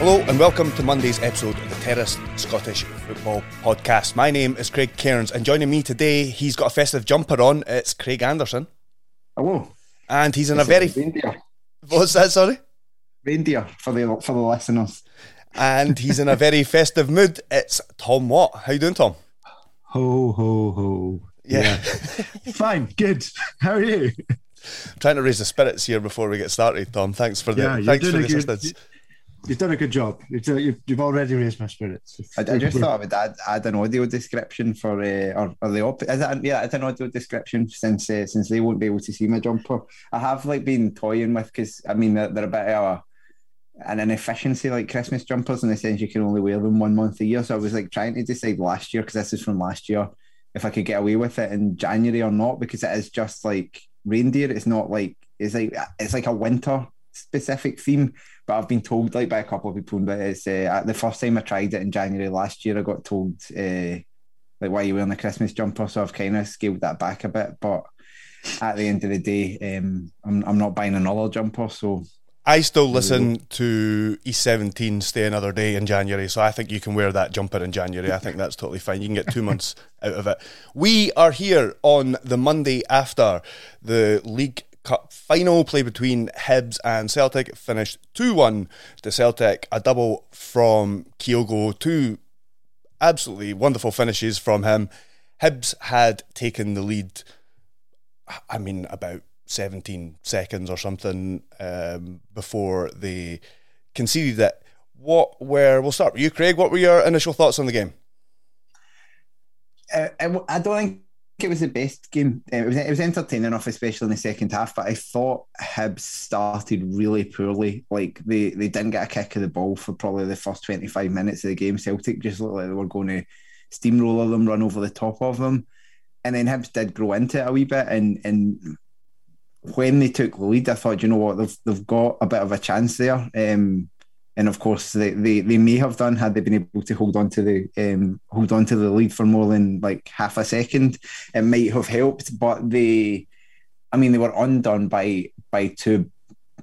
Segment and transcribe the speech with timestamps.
[0.00, 4.16] Hello and welcome to Monday's episode of the Terrace Scottish Football Podcast.
[4.16, 7.62] My name is Craig Cairns and joining me today, he's got a festive jumper on.
[7.66, 8.66] It's Craig Anderson.
[9.36, 9.72] Hello.
[10.08, 10.88] And he's in a very.
[10.88, 11.42] Reindeer.
[11.88, 12.58] What's that, sorry?
[13.24, 15.02] Reindeer for the for the listeners.
[15.54, 17.40] And he's in a very festive mood.
[17.50, 18.56] It's Thom Watt.
[18.64, 19.14] How you doing, Thom?
[19.82, 21.20] Ho ho ho.
[21.44, 21.76] Yeah.
[22.54, 23.24] Fine, good.
[23.60, 24.12] How are you?
[24.98, 27.12] Trying to raise the spirits here before we get started, Thom.
[27.12, 28.72] Thanks for the Yeah, thanks for the a good- assistance.
[29.46, 30.20] You've done a good job.
[30.28, 32.20] You've, you've, you've already raised my spirits.
[32.36, 35.70] I, I just thought I would add, add an audio description for uh, or, or
[35.70, 38.86] the op- is it, yeah, it's an audio description since uh, since they won't be
[38.86, 39.80] able to see my jumper.
[40.12, 43.04] I have like been toying with because I mean they're, they're a bit of a,
[43.86, 47.20] an inefficiency like Christmas jumpers in the sense you can only wear them one month
[47.20, 47.42] a year.
[47.42, 50.10] So I was like trying to decide last year because this is from last year
[50.54, 53.44] if I could get away with it in January or not because it is just
[53.44, 54.50] like reindeer.
[54.50, 56.86] It's not like it's like it's like a winter
[57.20, 58.14] specific theme.
[58.46, 61.20] But I've been told like by a couple of people that it's uh, the first
[61.20, 62.78] time I tried it in January last year.
[62.78, 63.98] I got told uh,
[64.60, 67.24] like why are you wearing a Christmas jumper, so I've kind of scaled that back
[67.24, 67.56] a bit.
[67.60, 67.84] But
[68.60, 72.04] at the end of the day, um, I'm I'm not buying another jumper, so
[72.44, 76.94] I still listen to E17 Stay Another Day in January, so I think you can
[76.94, 78.10] wear that jumper in January.
[78.12, 79.02] I think that's totally fine.
[79.02, 80.38] You can get two months out of it.
[80.74, 83.42] We are here on the Monday after
[83.82, 87.54] the League Cup final play between Hibs and Celtic.
[87.56, 88.68] Finished 2 1
[89.02, 92.18] to Celtic, a double from Kyogo, two
[93.00, 94.90] absolutely wonderful finishes from him.
[95.40, 97.22] Hibs had taken the lead,
[98.48, 103.40] I mean, about 17 seconds or something um, before they
[103.94, 104.60] conceded it.
[104.96, 106.56] What were, we'll start with you, Craig.
[106.56, 107.94] What were your initial thoughts on the game?
[109.94, 111.00] uh, I, I don't think
[111.44, 112.42] it was the best game.
[112.52, 114.74] It was it was entertaining enough, especially in the second half.
[114.74, 117.84] But I thought Hibs started really poorly.
[117.90, 120.86] Like they they didn't get a kick of the ball for probably the first twenty
[120.86, 121.78] five minutes of the game.
[121.78, 123.24] Celtic just looked like they were going to
[123.70, 125.66] steamroller them, run over the top of them,
[126.24, 127.86] and then Hibs did grow into it a wee bit.
[127.88, 128.76] And and
[129.74, 132.42] when they took the lead, I thought, you know what, they've they've got a bit
[132.42, 133.28] of a chance there.
[133.36, 133.90] Um,
[134.40, 137.14] and of course, they, they, they may have done had they been able to hold
[137.14, 140.44] on to the um, hold on to the lead for more than like half a
[140.44, 140.96] second.
[141.34, 143.26] It might have helped, but they,
[143.92, 146.10] I mean, they were undone by by two.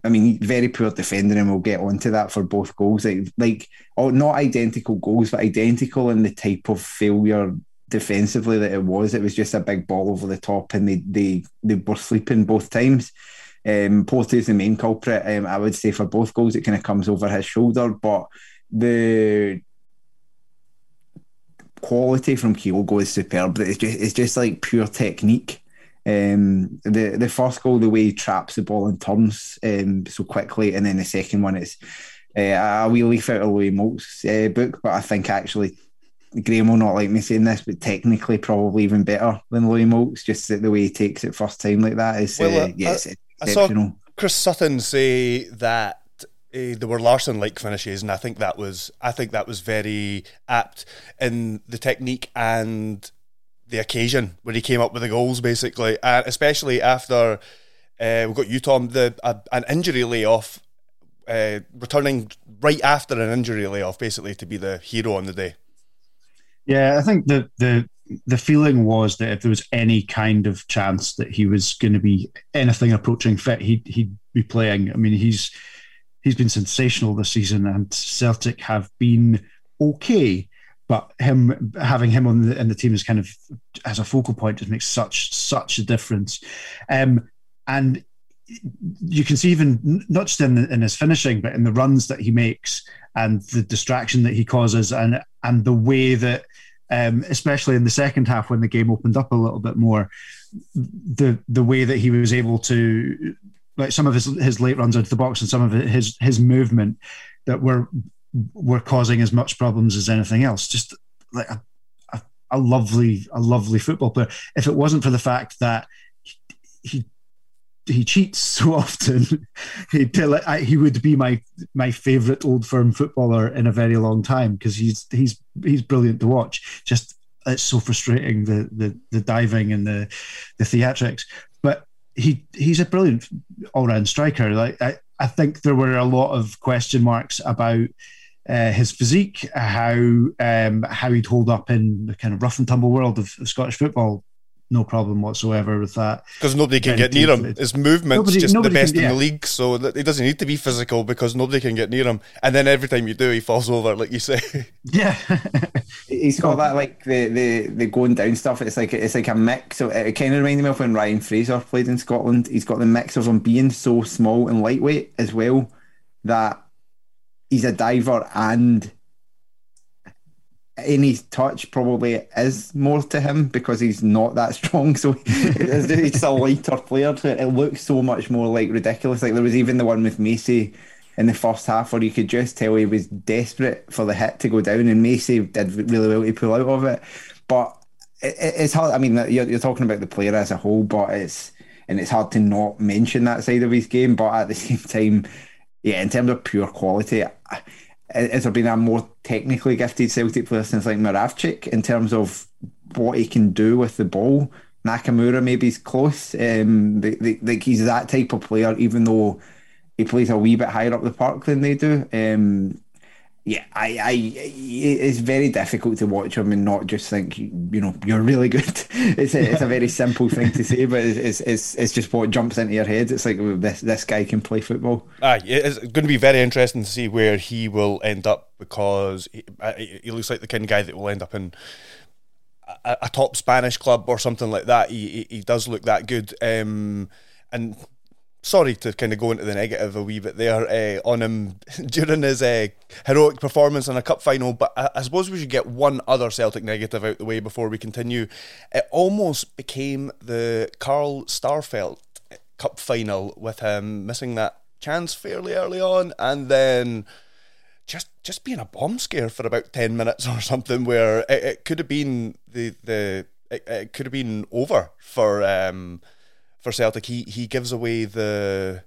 [0.04, 3.06] I mean, very poor defending, and we'll get onto that for both goals.
[3.06, 7.54] Like, like oh, not identical goals, but identical in the type of failure
[7.90, 9.14] defensively that it was.
[9.14, 12.46] It was just a big ball over the top, and they they they were sleeping
[12.46, 13.12] both times.
[13.68, 15.24] Um, is the main culprit.
[15.26, 18.28] Um, I would say for both goals, it kind of comes over his shoulder, but
[18.72, 19.62] the
[21.82, 23.60] quality from Kyogo is superb.
[23.60, 25.62] It's just it's just like pure technique.
[26.06, 30.24] Um, the the first goal, the way he traps the ball and turns um, so
[30.24, 31.76] quickly, and then the second one is
[32.38, 34.80] uh, a wee leaf out of Louis Moult's uh, book.
[34.82, 35.78] But I think actually
[36.44, 40.24] Graham will not like me saying this, but technically probably even better than Louis Moult's.
[40.24, 43.08] Just the way he takes it first time like that is well, uh, yes,
[43.42, 43.84] I, exceptional.
[43.84, 46.24] I saw Chris Sutton say that uh,
[46.54, 50.24] they were Larsson like finishes, and I think that was I think that was very
[50.48, 50.86] apt
[51.20, 53.10] in the technique and
[53.68, 57.40] the occasion when he came up with the goals, basically, and especially after
[58.00, 60.60] uh, we got you, Thom, the uh, an injury layoff,
[61.28, 62.32] uh, returning
[62.62, 65.56] right after an injury layoff, basically to be the hero on the day.
[66.66, 67.90] Yeah, I think the the
[68.26, 71.94] the feeling was that if there was any kind of chance that he was going
[71.94, 74.92] to be anything approaching fit, he'd he'd be playing.
[74.92, 75.52] I mean, he's
[76.22, 79.46] he's been sensational this season, and Celtic have been
[79.80, 80.48] okay
[80.88, 83.30] but him having him on the in the team is kind of
[83.86, 86.42] as a focal point just makes such such a difference.
[86.90, 87.30] Um,
[87.68, 88.04] and
[89.06, 92.08] you can see even not just in, the, in his finishing, but in the runs
[92.08, 96.46] that he makes and the distraction that he causes, and and the way that,
[96.90, 100.10] um, especially in the second half when the game opened up a little bit more,
[100.74, 103.36] the the way that he was able to,
[103.76, 106.40] like some of his his late runs into the box and some of his his
[106.40, 106.98] movement
[107.46, 107.90] that were
[108.54, 110.68] were causing as much problems as anything else.
[110.68, 110.96] Just
[111.34, 111.62] like a,
[112.14, 114.30] a, a lovely, a lovely football player.
[114.56, 115.88] If it wasn't for the fact that
[116.22, 116.36] he
[116.84, 117.06] he
[118.04, 119.48] cheats so often,
[119.92, 120.10] he
[120.62, 121.42] he would be my
[121.74, 126.20] my favorite old firm footballer in a very long time because he's he's he's brilliant
[126.22, 126.84] to watch.
[126.86, 130.08] Just it's so frustrating the the the diving and the
[130.58, 131.24] the theatrics,
[131.64, 131.86] but
[132.16, 133.28] he he's a brilliant
[133.74, 134.50] all round striker.
[134.52, 137.88] Like I, I think there were a lot of question marks about
[138.48, 139.94] uh, his physique, how
[140.40, 143.50] um, how he'd hold up in the kind of rough and tumble world of, of
[143.50, 144.24] Scottish football.
[144.70, 146.26] No problem whatsoever with that.
[146.36, 147.56] Because nobody can get near him.
[147.56, 149.10] His movement's nobody, just nobody the best can, yeah.
[149.10, 152.06] in the league, so he doesn't need to be physical because nobody can get near
[152.06, 152.20] him.
[152.44, 154.40] And then every time you do, he falls over, like you say.
[154.90, 155.18] Yeah,
[156.08, 158.62] he's got that like the, the the going down stuff.
[158.62, 159.78] It's like it's like a mix.
[159.78, 162.48] So it kind of reminded me of when Ryan Fraser played in Scotland.
[162.48, 165.70] He's got the mix of him being so small and lightweight as well
[166.24, 166.66] that
[167.50, 168.92] he's a diver and
[170.78, 174.96] any touch probably is more to him because he's not that strong.
[174.96, 177.16] So he's a lighter player.
[177.24, 179.22] It looks so much more like ridiculous.
[179.22, 180.74] Like there was even the one with Macey
[181.18, 184.40] in the first half where you could just tell he was desperate for the hit
[184.40, 187.02] to go down, and Macey did really well to pull out of it.
[187.48, 187.76] But
[188.22, 188.94] it, it's hard.
[188.94, 191.52] I mean, you're, you're talking about the player as a whole, but it's
[191.88, 194.16] and it's hard to not mention that side of his game.
[194.16, 195.26] But at the same time,
[195.82, 197.24] yeah, in terms of pure quality,
[198.10, 202.48] has there been a more technically gifted Celtic player since like Moravcik in terms of
[202.96, 204.52] what he can do with the ball?
[204.86, 206.34] Nakamura maybe is close.
[206.36, 209.42] Um, like he's that type of player, even though
[209.98, 212.08] he plays a wee bit higher up the park than they do.
[212.14, 212.80] Um,
[213.48, 217.96] yeah, I, I, it's very difficult to watch him and not just think, you know,
[218.06, 218.66] you're really good.
[219.18, 222.30] It's a, it's a very simple thing to say, but it's, it's, it's just what
[222.30, 223.10] jumps into your head.
[223.10, 225.08] It's like this, this guy can play football.
[225.22, 229.30] Aye, it's going to be very interesting to see where he will end up because
[229.32, 229.46] he,
[230.04, 231.54] he looks like the kind of guy that will end up in
[232.84, 234.90] a, a top Spanish club or something like that.
[234.90, 236.34] He, he, he does look that good.
[236.42, 237.10] Um,
[237.54, 237.78] and
[238.48, 241.60] sorry to kind of go into the negative a wee bit there uh, on him
[241.86, 242.68] during his uh,
[243.06, 246.32] heroic performance in a cup final, but I, I, suppose we should get one other
[246.32, 248.28] Celtic negative out the way before we continue.
[248.74, 252.00] It almost became the Carl Starfelt
[252.58, 257.06] cup final with him missing that chance fairly early on, and then
[257.86, 261.66] just just being a bomb scare for about ten minutes or something, where it, it
[261.66, 265.44] could have been the the it, it could have been over for.
[265.44, 266.02] Um,
[266.68, 267.06] for Celtic.
[267.06, 268.84] He he gives away the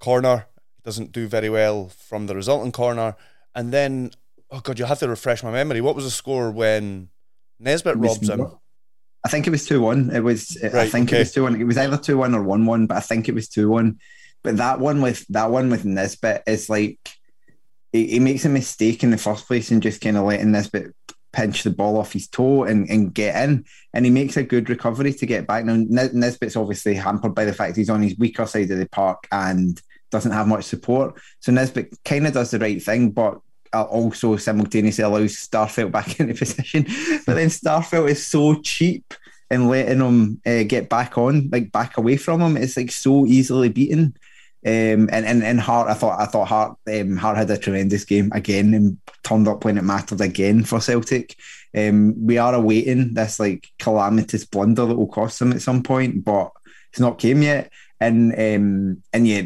[0.00, 0.46] corner,
[0.84, 3.16] doesn't do very well from the resulting corner,
[3.54, 4.10] and then
[4.50, 5.80] oh god, you have to refresh my memory.
[5.80, 7.08] What was the score when
[7.58, 8.46] Nisbet robs him?
[9.24, 10.10] I think it was two one.
[10.10, 11.16] It was right, I think okay.
[11.16, 11.58] it was two one.
[11.58, 13.98] It was either two one or one one, but I think it was two one.
[14.42, 17.00] But that one with that one with Nisbet is like
[17.92, 20.92] he, he makes a mistake in the first place and just kind of letting Nisbet
[21.32, 23.64] pinch the ball off his toe and, and get in.
[23.92, 25.64] And he makes a good recovery to get back.
[25.64, 29.26] Now, Nisbet's obviously hampered by the fact he's on his weaker side of the park
[29.32, 31.20] and doesn't have much support.
[31.40, 33.40] So Nisbet kind of does the right thing, but
[33.72, 36.84] also simultaneously allows Starfelt back into position.
[37.26, 39.14] But then Starfelt is so cheap
[39.50, 42.56] in letting him uh, get back on, like back away from him.
[42.56, 44.16] It's like so easily beaten.
[44.66, 48.04] Um, and, and and Hart, I thought I thought Hart um, Hart had a tremendous
[48.04, 51.34] game again and turned up when it mattered again for Celtic.
[51.74, 56.24] Um, we are awaiting this like calamitous blunder that will cost them at some point,
[56.24, 56.50] but
[56.90, 57.72] it's not came yet.
[58.00, 59.42] And um, and yeah,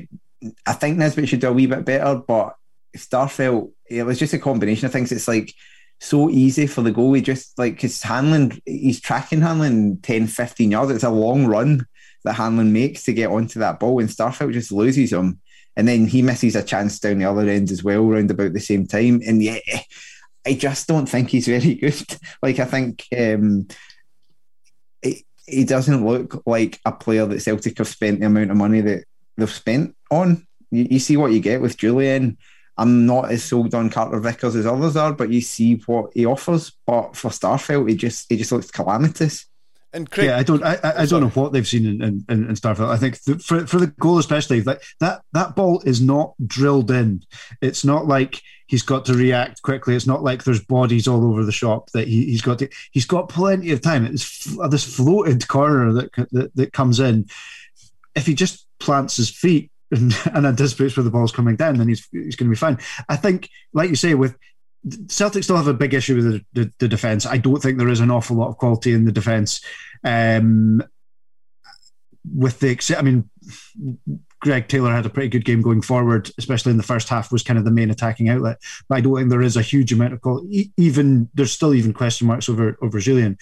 [0.66, 2.56] I think Nisbet should do a wee bit better, but
[2.96, 5.12] Starfelt, it was just a combination of things.
[5.12, 5.54] It's like
[6.00, 7.22] so easy for the goalie.
[7.22, 10.90] Just like his handling, he's tracking Hanlon 10, 15 yards.
[10.90, 11.86] It's a long run
[12.24, 15.40] that Hanlon makes to get onto that ball, and Starfelt just loses him.
[15.76, 18.60] And then he misses a chance down the other end as well, around about the
[18.60, 19.20] same time.
[19.26, 19.58] And yeah,
[20.46, 22.04] I just don't think he's very good.
[22.42, 23.66] like I think um,
[25.46, 29.04] he doesn't look like a player that Celtic have spent the amount of money that
[29.36, 30.46] they've spent on.
[30.70, 32.36] You, you see what you get with Jullien.
[32.76, 36.26] I'm not as sold on Carter Vickers as others are, but you see what he
[36.26, 36.72] offers.
[36.86, 39.46] But for Starfelt, he just he just looks calamitous.
[39.94, 42.24] And Craig, yeah, I don't, I, I oh, don't know what they've seen in, in,
[42.28, 42.90] in Starfelt.
[42.90, 46.90] I think the, for for the goal especially, that that that ball is not drilled
[46.90, 47.22] in.
[47.62, 49.94] It's not like he's got to react quickly.
[49.94, 52.68] It's not like there's bodies all over the shop that he, has got to.
[52.90, 54.04] He's got plenty of time.
[54.04, 57.26] It's uh, this floated corner that, that that comes in.
[58.16, 61.86] If he just plants his feet and, and anticipates where the ball's coming down, then
[61.86, 62.78] he's he's going to be fine.
[63.08, 64.36] I think, like you say, with
[65.08, 67.26] Celtic still have a big issue with the, the, the defence.
[67.26, 69.60] I don't think there is an awful lot of quality in the defence.
[70.02, 70.82] Um,
[72.34, 73.28] with the, I mean,
[74.40, 77.42] Greg Taylor had a pretty good game going forward, especially in the first half, was
[77.42, 78.58] kind of the main attacking outlet.
[78.88, 80.70] But I don't think there is a huge amount of quality.
[80.76, 83.38] Even there's still even question marks over over Jullien,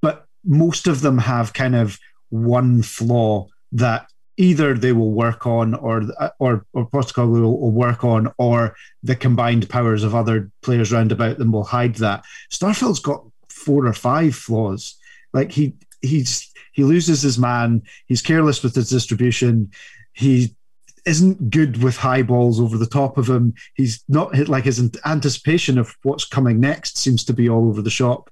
[0.00, 1.98] but most of them have kind of
[2.30, 4.06] one flaw that
[4.38, 8.74] either they will work on or uh, or or Postecoglou will, will, work on or
[9.02, 12.24] the combined powers of other players round about them will hide that.
[12.50, 14.96] Starfelt's got four or five flaws.
[15.34, 19.72] Like he he's he loses his man, he's careless with his distribution,
[20.12, 20.54] he
[21.04, 23.54] isn't good with high balls over the top of him.
[23.74, 27.82] He's not hit like his anticipation of what's coming next seems to be all over
[27.82, 28.30] the shop.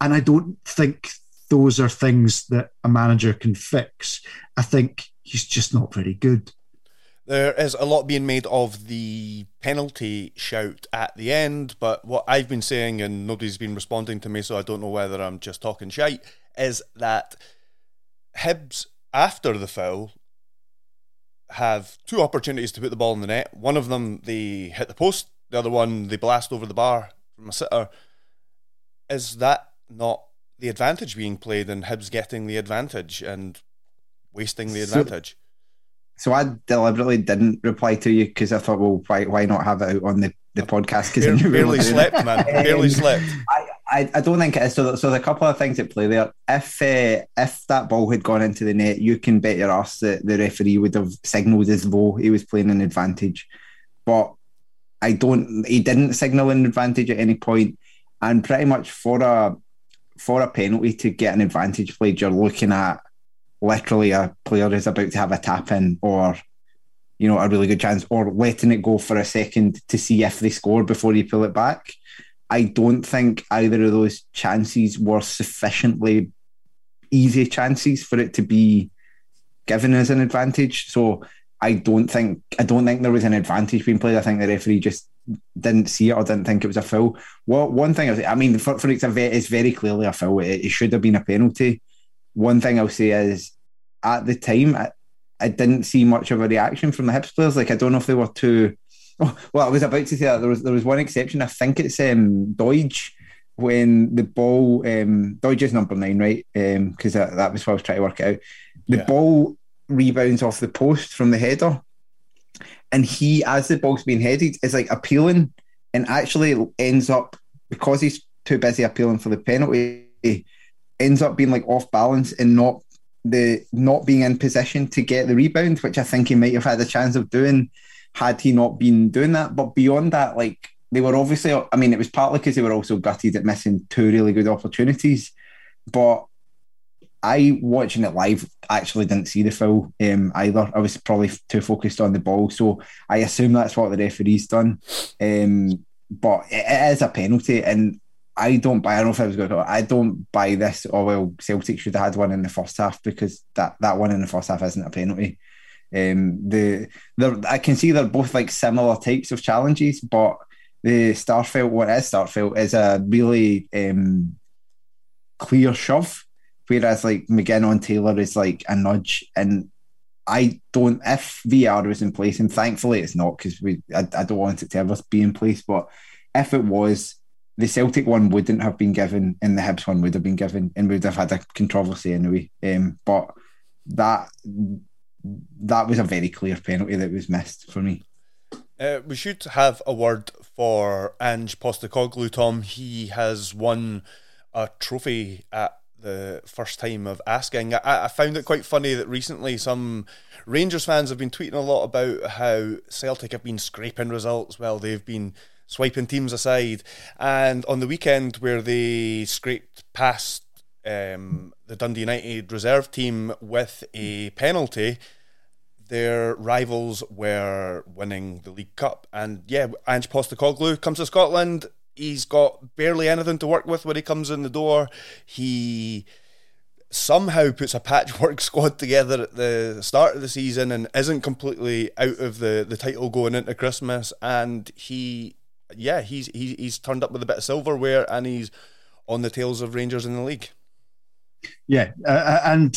[0.00, 1.10] And I don't think
[1.48, 4.20] those are things that a manager can fix.
[4.56, 6.52] I think he's just not very good.
[7.26, 12.24] There is a lot being made of the penalty shout at the end, but what
[12.26, 15.38] I've been saying, and nobody's been responding to me, so I don't know whether I'm
[15.38, 16.22] just talking shite,
[16.58, 17.36] is that
[18.38, 20.12] Hibs, after the foul,
[21.50, 23.54] have two opportunities to put the ball in the net.
[23.54, 27.10] One of them, they hit the post, the other one, they blast over the bar
[27.36, 27.88] from a sitter.
[29.08, 30.24] Is that not
[30.58, 33.22] the advantage being played and Hibs getting the advantage?
[33.22, 33.60] And
[34.32, 35.36] wasting the advantage.
[36.16, 39.82] So, I deliberately didn't reply to you because I thought, well, why why not have
[39.82, 41.14] it out on the, the podcast?
[41.14, 42.44] Because barely, barely slept, man.
[42.44, 43.24] barely um, slept.
[43.48, 44.74] I, I, I don't think it is.
[44.74, 46.32] So, so there's a couple of things at play there.
[46.48, 49.98] If uh, if that ball had gone into the net, you can bet your ass
[50.00, 53.48] that the referee would have signalled as though he was playing an advantage.
[54.04, 54.34] But
[55.02, 55.64] I don't.
[55.66, 57.78] He didn't signal an advantage at any point,
[58.20, 59.56] and pretty much for a
[60.18, 63.00] for a penalty to get an advantage played, you're looking at
[63.60, 66.36] literally a player is about to have a tap in or
[67.18, 70.24] you know a really good chance or letting it go for a second to see
[70.24, 71.92] if they score before you pull it back
[72.48, 76.30] i don't think either of those chances were sufficiently
[77.10, 78.90] easy chances for it to be
[79.66, 81.22] given as an advantage so
[81.60, 84.48] i don't think i don't think there was an advantage being played i think the
[84.48, 85.06] referee just
[85.58, 87.16] didn't see it or didn't think it was a foul.
[87.46, 90.40] Well, one thing I, I mean, for, for it's, a, it's very clearly a foul.
[90.40, 91.82] It, it should have been a penalty
[92.34, 93.52] one thing I'll say is
[94.02, 94.90] at the time, I,
[95.40, 97.56] I didn't see much of a reaction from the Hibs players.
[97.56, 98.76] Like I don't know if they were too.
[99.22, 101.42] Oh, well, I was about to say that there was there was one exception.
[101.42, 103.10] I think it's um, Doidge
[103.56, 106.46] when the ball um, Doidge is number nine, right?
[106.54, 108.38] Because um, that, that was what I was trying to work out.
[108.88, 109.04] The yeah.
[109.04, 109.58] ball
[109.90, 111.82] rebounds off the post from the header,
[112.92, 115.52] and he, as the ball's being headed, is like appealing,
[115.92, 117.36] and actually ends up
[117.68, 120.46] because he's too busy appealing for the penalty
[121.00, 122.82] ends up being like off balance and not
[123.24, 126.64] the not being in position to get the rebound, which I think he might have
[126.64, 127.70] had a chance of doing
[128.14, 129.56] had he not been doing that.
[129.56, 132.72] But beyond that, like they were obviously, I mean, it was partly because they were
[132.72, 135.32] also gutted at missing two really good opportunities.
[135.90, 136.26] But
[137.22, 140.70] I watching it live actually didn't see the foul um, either.
[140.74, 144.46] I was probably too focused on the ball, so I assume that's what the referee's
[144.46, 144.80] done.
[145.20, 148.00] Um, but it, it is a penalty, and
[148.36, 148.94] I don't buy.
[148.94, 149.58] I don't know if I was going to.
[149.58, 150.86] I don't buy this.
[150.92, 154.10] Oh well, Celtic should have had one in the first half because that that one
[154.10, 155.38] in the first half isn't a penalty.
[155.94, 156.88] Um, the
[157.48, 160.36] I can see they're both like similar types of challenges, but
[160.82, 164.36] the Starfelt what is Starfelt is a really um,
[165.38, 166.24] clear shove,
[166.68, 169.24] whereas like McGinn on Taylor is like a nudge.
[169.36, 169.70] And
[170.26, 171.00] I don't.
[171.04, 174.62] If VR was in place, and thankfully it's not because we I, I don't want
[174.62, 175.88] it to ever be in place, but
[176.34, 177.16] if it was
[177.60, 180.72] the Celtic one wouldn't have been given, and the Hibs one would have been given,
[180.74, 182.50] and we would have had a controversy anyway.
[182.62, 183.32] Um, but
[183.86, 184.28] that
[185.60, 188.02] that was a very clear penalty that was missed for me.
[188.78, 192.62] Uh, we should have a word for Ange Postecoglou, Thom.
[192.62, 194.02] He has won
[194.54, 197.74] a trophy at the first time of asking.
[197.74, 200.06] I, I, found it quite funny that recently some
[200.46, 204.78] Rangers fans have been tweeting a lot about how Celtic have been scraping results while
[204.78, 205.34] they've been
[205.70, 206.82] swiping teams aside.
[207.18, 210.42] And on the weekend, where they scraped past
[210.84, 214.98] um, the Dundee United reserve team with a penalty,
[215.88, 219.06] their rivals were winning the League Cup.
[219.12, 221.66] And yeah, Ange Postecoglou comes to Scotland.
[221.94, 224.88] He's got barely anything to work with when he comes in the door.
[225.24, 226.04] He
[226.90, 231.90] somehow puts a patchwork squad together at the start of the season and isn't completely
[231.96, 234.12] out of the, the title going into Christmas.
[234.20, 235.36] And he,
[235.76, 238.50] yeah, he's, he's he's turned up with a bit of silverware and he's
[239.06, 240.48] on the tails of Rangers in the league.
[241.66, 242.76] Yeah, uh, uh and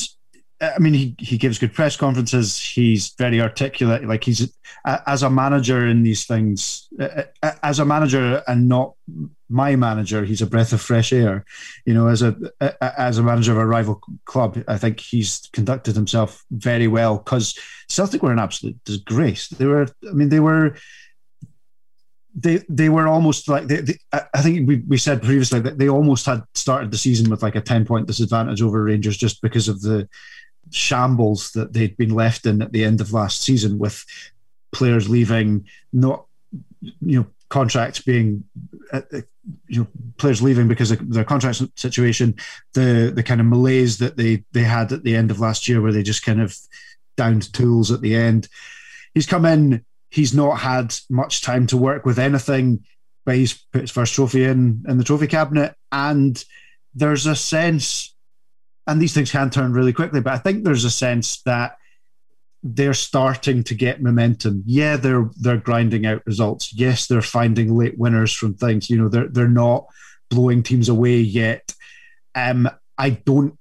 [0.64, 2.60] uh, I mean, he, he gives good press conferences.
[2.60, 4.06] He's very articulate.
[4.06, 7.24] Like he's uh, as a manager in these things, uh,
[7.62, 8.94] as a manager and not
[9.50, 10.24] my manager.
[10.24, 11.46] He's a breath of fresh air.
[11.86, 12.36] You know, as a
[12.82, 17.18] as a manager of a rival club, I think he's conducted himself very well.
[17.18, 17.58] Because
[17.90, 19.50] Celtic were an absolute disgrace.
[19.50, 19.88] They were.
[20.10, 20.76] I mean, they were
[22.36, 25.88] they they were almost like they, they, I think we, we said previously that they
[25.88, 29.68] almost had started the season with like a 10 point disadvantage over Rangers just because
[29.68, 30.10] of the
[30.72, 34.04] shambles that they'd been left in at the end of last season with
[34.72, 36.26] players leaving, not
[37.02, 38.44] you know contracts being
[38.92, 39.22] uh, uh,
[39.68, 39.88] you know
[40.18, 42.36] players leaving because of their contract situation,
[42.74, 45.82] the the kind of malaise that they they had at the end of last year
[45.82, 46.58] where they just kind of
[47.16, 48.48] downed tools at the end.
[49.14, 49.86] He's come in.
[50.14, 52.86] He's not had much time to work with anything,
[53.26, 56.44] but he's put his first trophy in in the trophy cabinet, and
[56.94, 58.14] there's a sense
[58.88, 60.22] and these things can turn really quickly.
[60.22, 61.78] But I think there's a sense that
[62.64, 64.64] they're starting to get momentum.
[64.66, 66.74] Yeah, they're they're grinding out results.
[66.74, 68.90] Yes, they're finding late winners from things.
[68.90, 69.86] You know, they're they're not
[70.30, 71.74] blowing teams away yet.
[72.36, 73.58] Um, I don't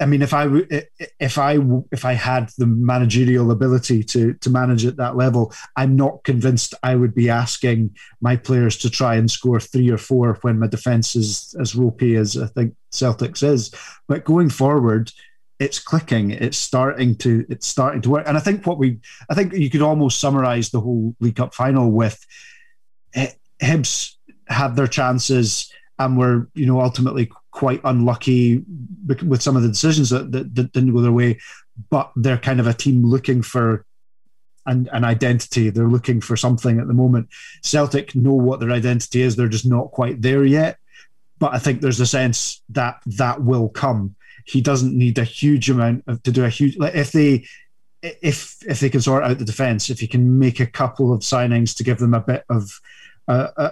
[0.00, 0.46] I mean, if I
[1.18, 1.58] if I
[1.90, 6.74] if I had the managerial ability to to manage at that level, I'm not convinced
[6.82, 10.68] I would be asking my players to try and score three or four when my
[10.68, 13.74] defence is as ropey as I think Celtics is.
[14.06, 15.10] But going forward,
[15.58, 16.30] it's clicking.
[16.30, 18.24] It's starting to it's starting to work.
[18.28, 21.54] And I think what we I think you could almost summarise the whole League Cup
[21.54, 22.24] final with
[23.14, 24.14] eh, Hibs
[24.46, 28.64] had their chances and were you know ultimately quite unlucky
[29.06, 31.38] with some of the decisions that, that, that, didn't go their way.
[31.90, 33.84] But they're kind of a team looking for
[34.66, 35.70] an, an identity.
[35.70, 37.28] They're looking for something at the moment.
[37.62, 39.34] Celtic know what their identity is.
[39.34, 40.78] They're just not quite there yet.
[41.38, 44.14] But I think there's a sense that that will come.
[44.44, 46.76] He doesn't need a huge amount of, to do a huge.
[46.76, 47.46] Like if they
[48.02, 51.20] if if they can sort out the defense, if he can make a couple of
[51.20, 52.80] signings to give them a bit of
[53.26, 53.70] uh, uh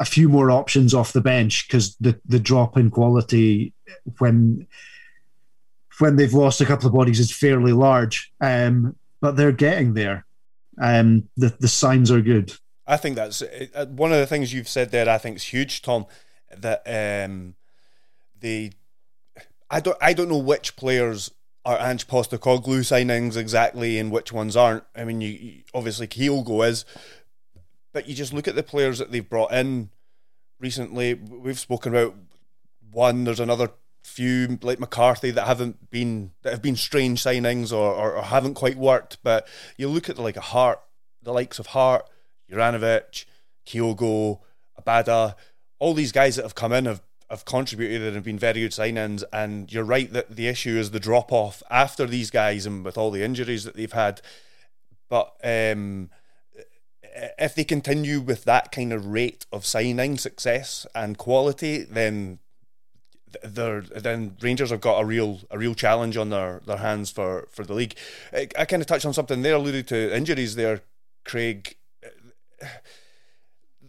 [0.00, 3.72] a few more options off the bench because the the drop in quality
[4.18, 4.66] when
[5.98, 8.32] when they've lost a couple of bodies is fairly large.
[8.40, 10.24] Um, but they're getting there.
[10.80, 12.54] Um, the the signs are good.
[12.86, 15.08] I think that's uh, one of the things you've said there.
[15.08, 16.06] I think is huge, Thom.
[16.56, 17.54] That um,
[18.40, 18.72] they,
[19.70, 21.30] I don't, I don't know which players
[21.64, 24.82] are Ange Postecoglou signings exactly, and which ones aren't.
[24.96, 26.84] I mean, you, you obviously Kyogo is,
[27.92, 29.90] but you just look at the players that they've brought in
[30.58, 31.14] recently.
[31.14, 32.14] We've spoken about
[32.92, 33.24] one.
[33.24, 33.70] There's another
[34.02, 38.54] few like McCarthy that haven't been that have been strange signings or, or, or haven't
[38.54, 39.18] quite worked.
[39.22, 40.80] But you look at the like a Hart,
[41.22, 42.08] the likes of Hart,
[42.50, 43.24] Juranovic,
[43.66, 44.40] Kyogo,
[44.80, 45.34] Abada,
[45.78, 48.72] all these guys that have come in have have contributed and have been very good
[48.72, 49.22] signings.
[49.32, 52.98] And you're right that the issue is the drop off after these guys and with
[52.98, 54.20] all the injuries that they've had.
[55.08, 56.10] But um,
[57.38, 62.38] if they continue with that kind of rate of signing success and quality, then
[63.44, 67.64] then Rangers have got a real a real challenge on their, their hands for, for
[67.64, 67.96] the league.
[68.32, 70.82] I, I kind of touched on something there, alluded to injuries there,
[71.24, 71.76] Craig.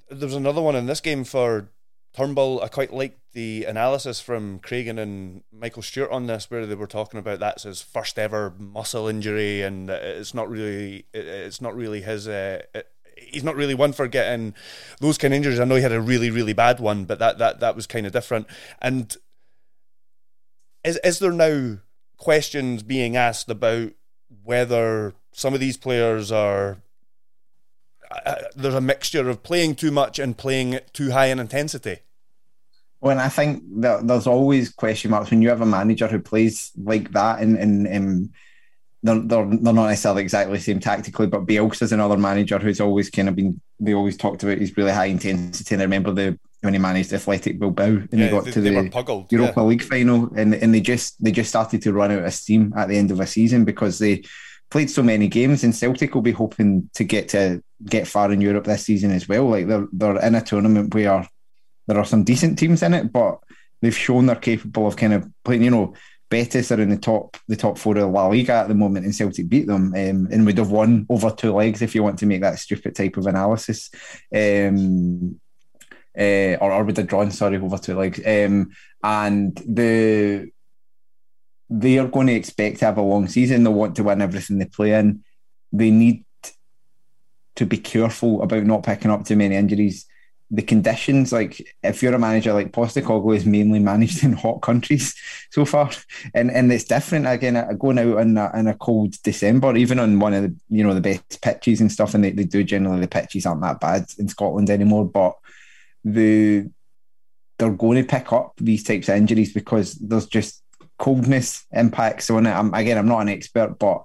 [0.10, 1.70] There was another one in this game for
[2.14, 2.62] Turnbull.
[2.62, 6.88] I quite liked the analysis from Cragen and Michael Stewart on this, where they were
[6.88, 12.02] talking about that's his first ever muscle injury, and it's not really it's not really
[12.02, 12.28] his.
[12.28, 12.62] Uh,
[13.28, 14.54] he's not really one for getting
[15.00, 15.60] those kind of injuries.
[15.60, 18.06] I know he had a really, really bad one, but that that that was kind
[18.06, 18.48] of different.
[18.82, 19.16] And
[20.84, 21.78] is is there now
[22.18, 23.92] questions being asked about
[24.44, 26.82] whether some of these players are
[28.12, 32.00] uh, uh there's a mixture of playing too much and playing too high in intensity?
[33.00, 36.20] Well, and I think that there's always question marks when you have a manager who
[36.20, 37.88] plays like that and and.
[37.88, 38.34] and
[39.04, 43.10] they're, they're, they're not necessarily exactly the same tactically, but Bielsa's another manager who's always
[43.10, 45.76] kind of been, they always talked about his really high intensity.
[45.76, 48.62] And I remember the when he managed Athletic Bilbao and yeah, he got they, to
[48.62, 49.64] the Europa yeah.
[49.64, 52.88] League final and, and they just they just started to run out of steam at
[52.88, 54.24] the end of a season because they
[54.70, 58.42] played so many games and Celtic will be hoping to get to get far in
[58.42, 59.46] Europe this season as well.
[59.46, 61.28] Like they're they're in a tournament where
[61.88, 63.40] there are some decent teams in it, but
[63.82, 65.96] they've shown they're capable of kind of playing, you know,
[66.32, 69.14] Betis are in the top the top four of La Liga at the moment, and
[69.14, 72.26] Celtic beat them, um, and would have won over two legs if you want to
[72.26, 73.92] make that stupid type of analysis,
[74.34, 75.40] um,
[76.18, 78.72] uh, or, or would have drawn sorry over two legs, um,
[79.04, 80.50] and the
[81.70, 83.64] they are going to expect to have a long season.
[83.64, 85.24] They want to win everything they play in.
[85.74, 86.24] They need
[87.58, 90.06] to be careful about not picking up too many injuries
[90.54, 95.16] the conditions, like if you're a manager like Postecoglou is mainly managed in hot countries
[95.50, 95.90] so far,
[96.34, 99.98] and and it's different again uh, going out in a, in a cold December, even
[99.98, 102.64] on one of the you know the best pitches and stuff, and they, they do
[102.64, 105.38] generally the pitches aren't that bad in Scotland anymore, but
[106.04, 106.70] the
[107.58, 110.64] they're going to pick up these types of injuries because there's just
[110.98, 112.52] coldness impacts on it.
[112.52, 114.04] I'm, again, I'm not an expert, but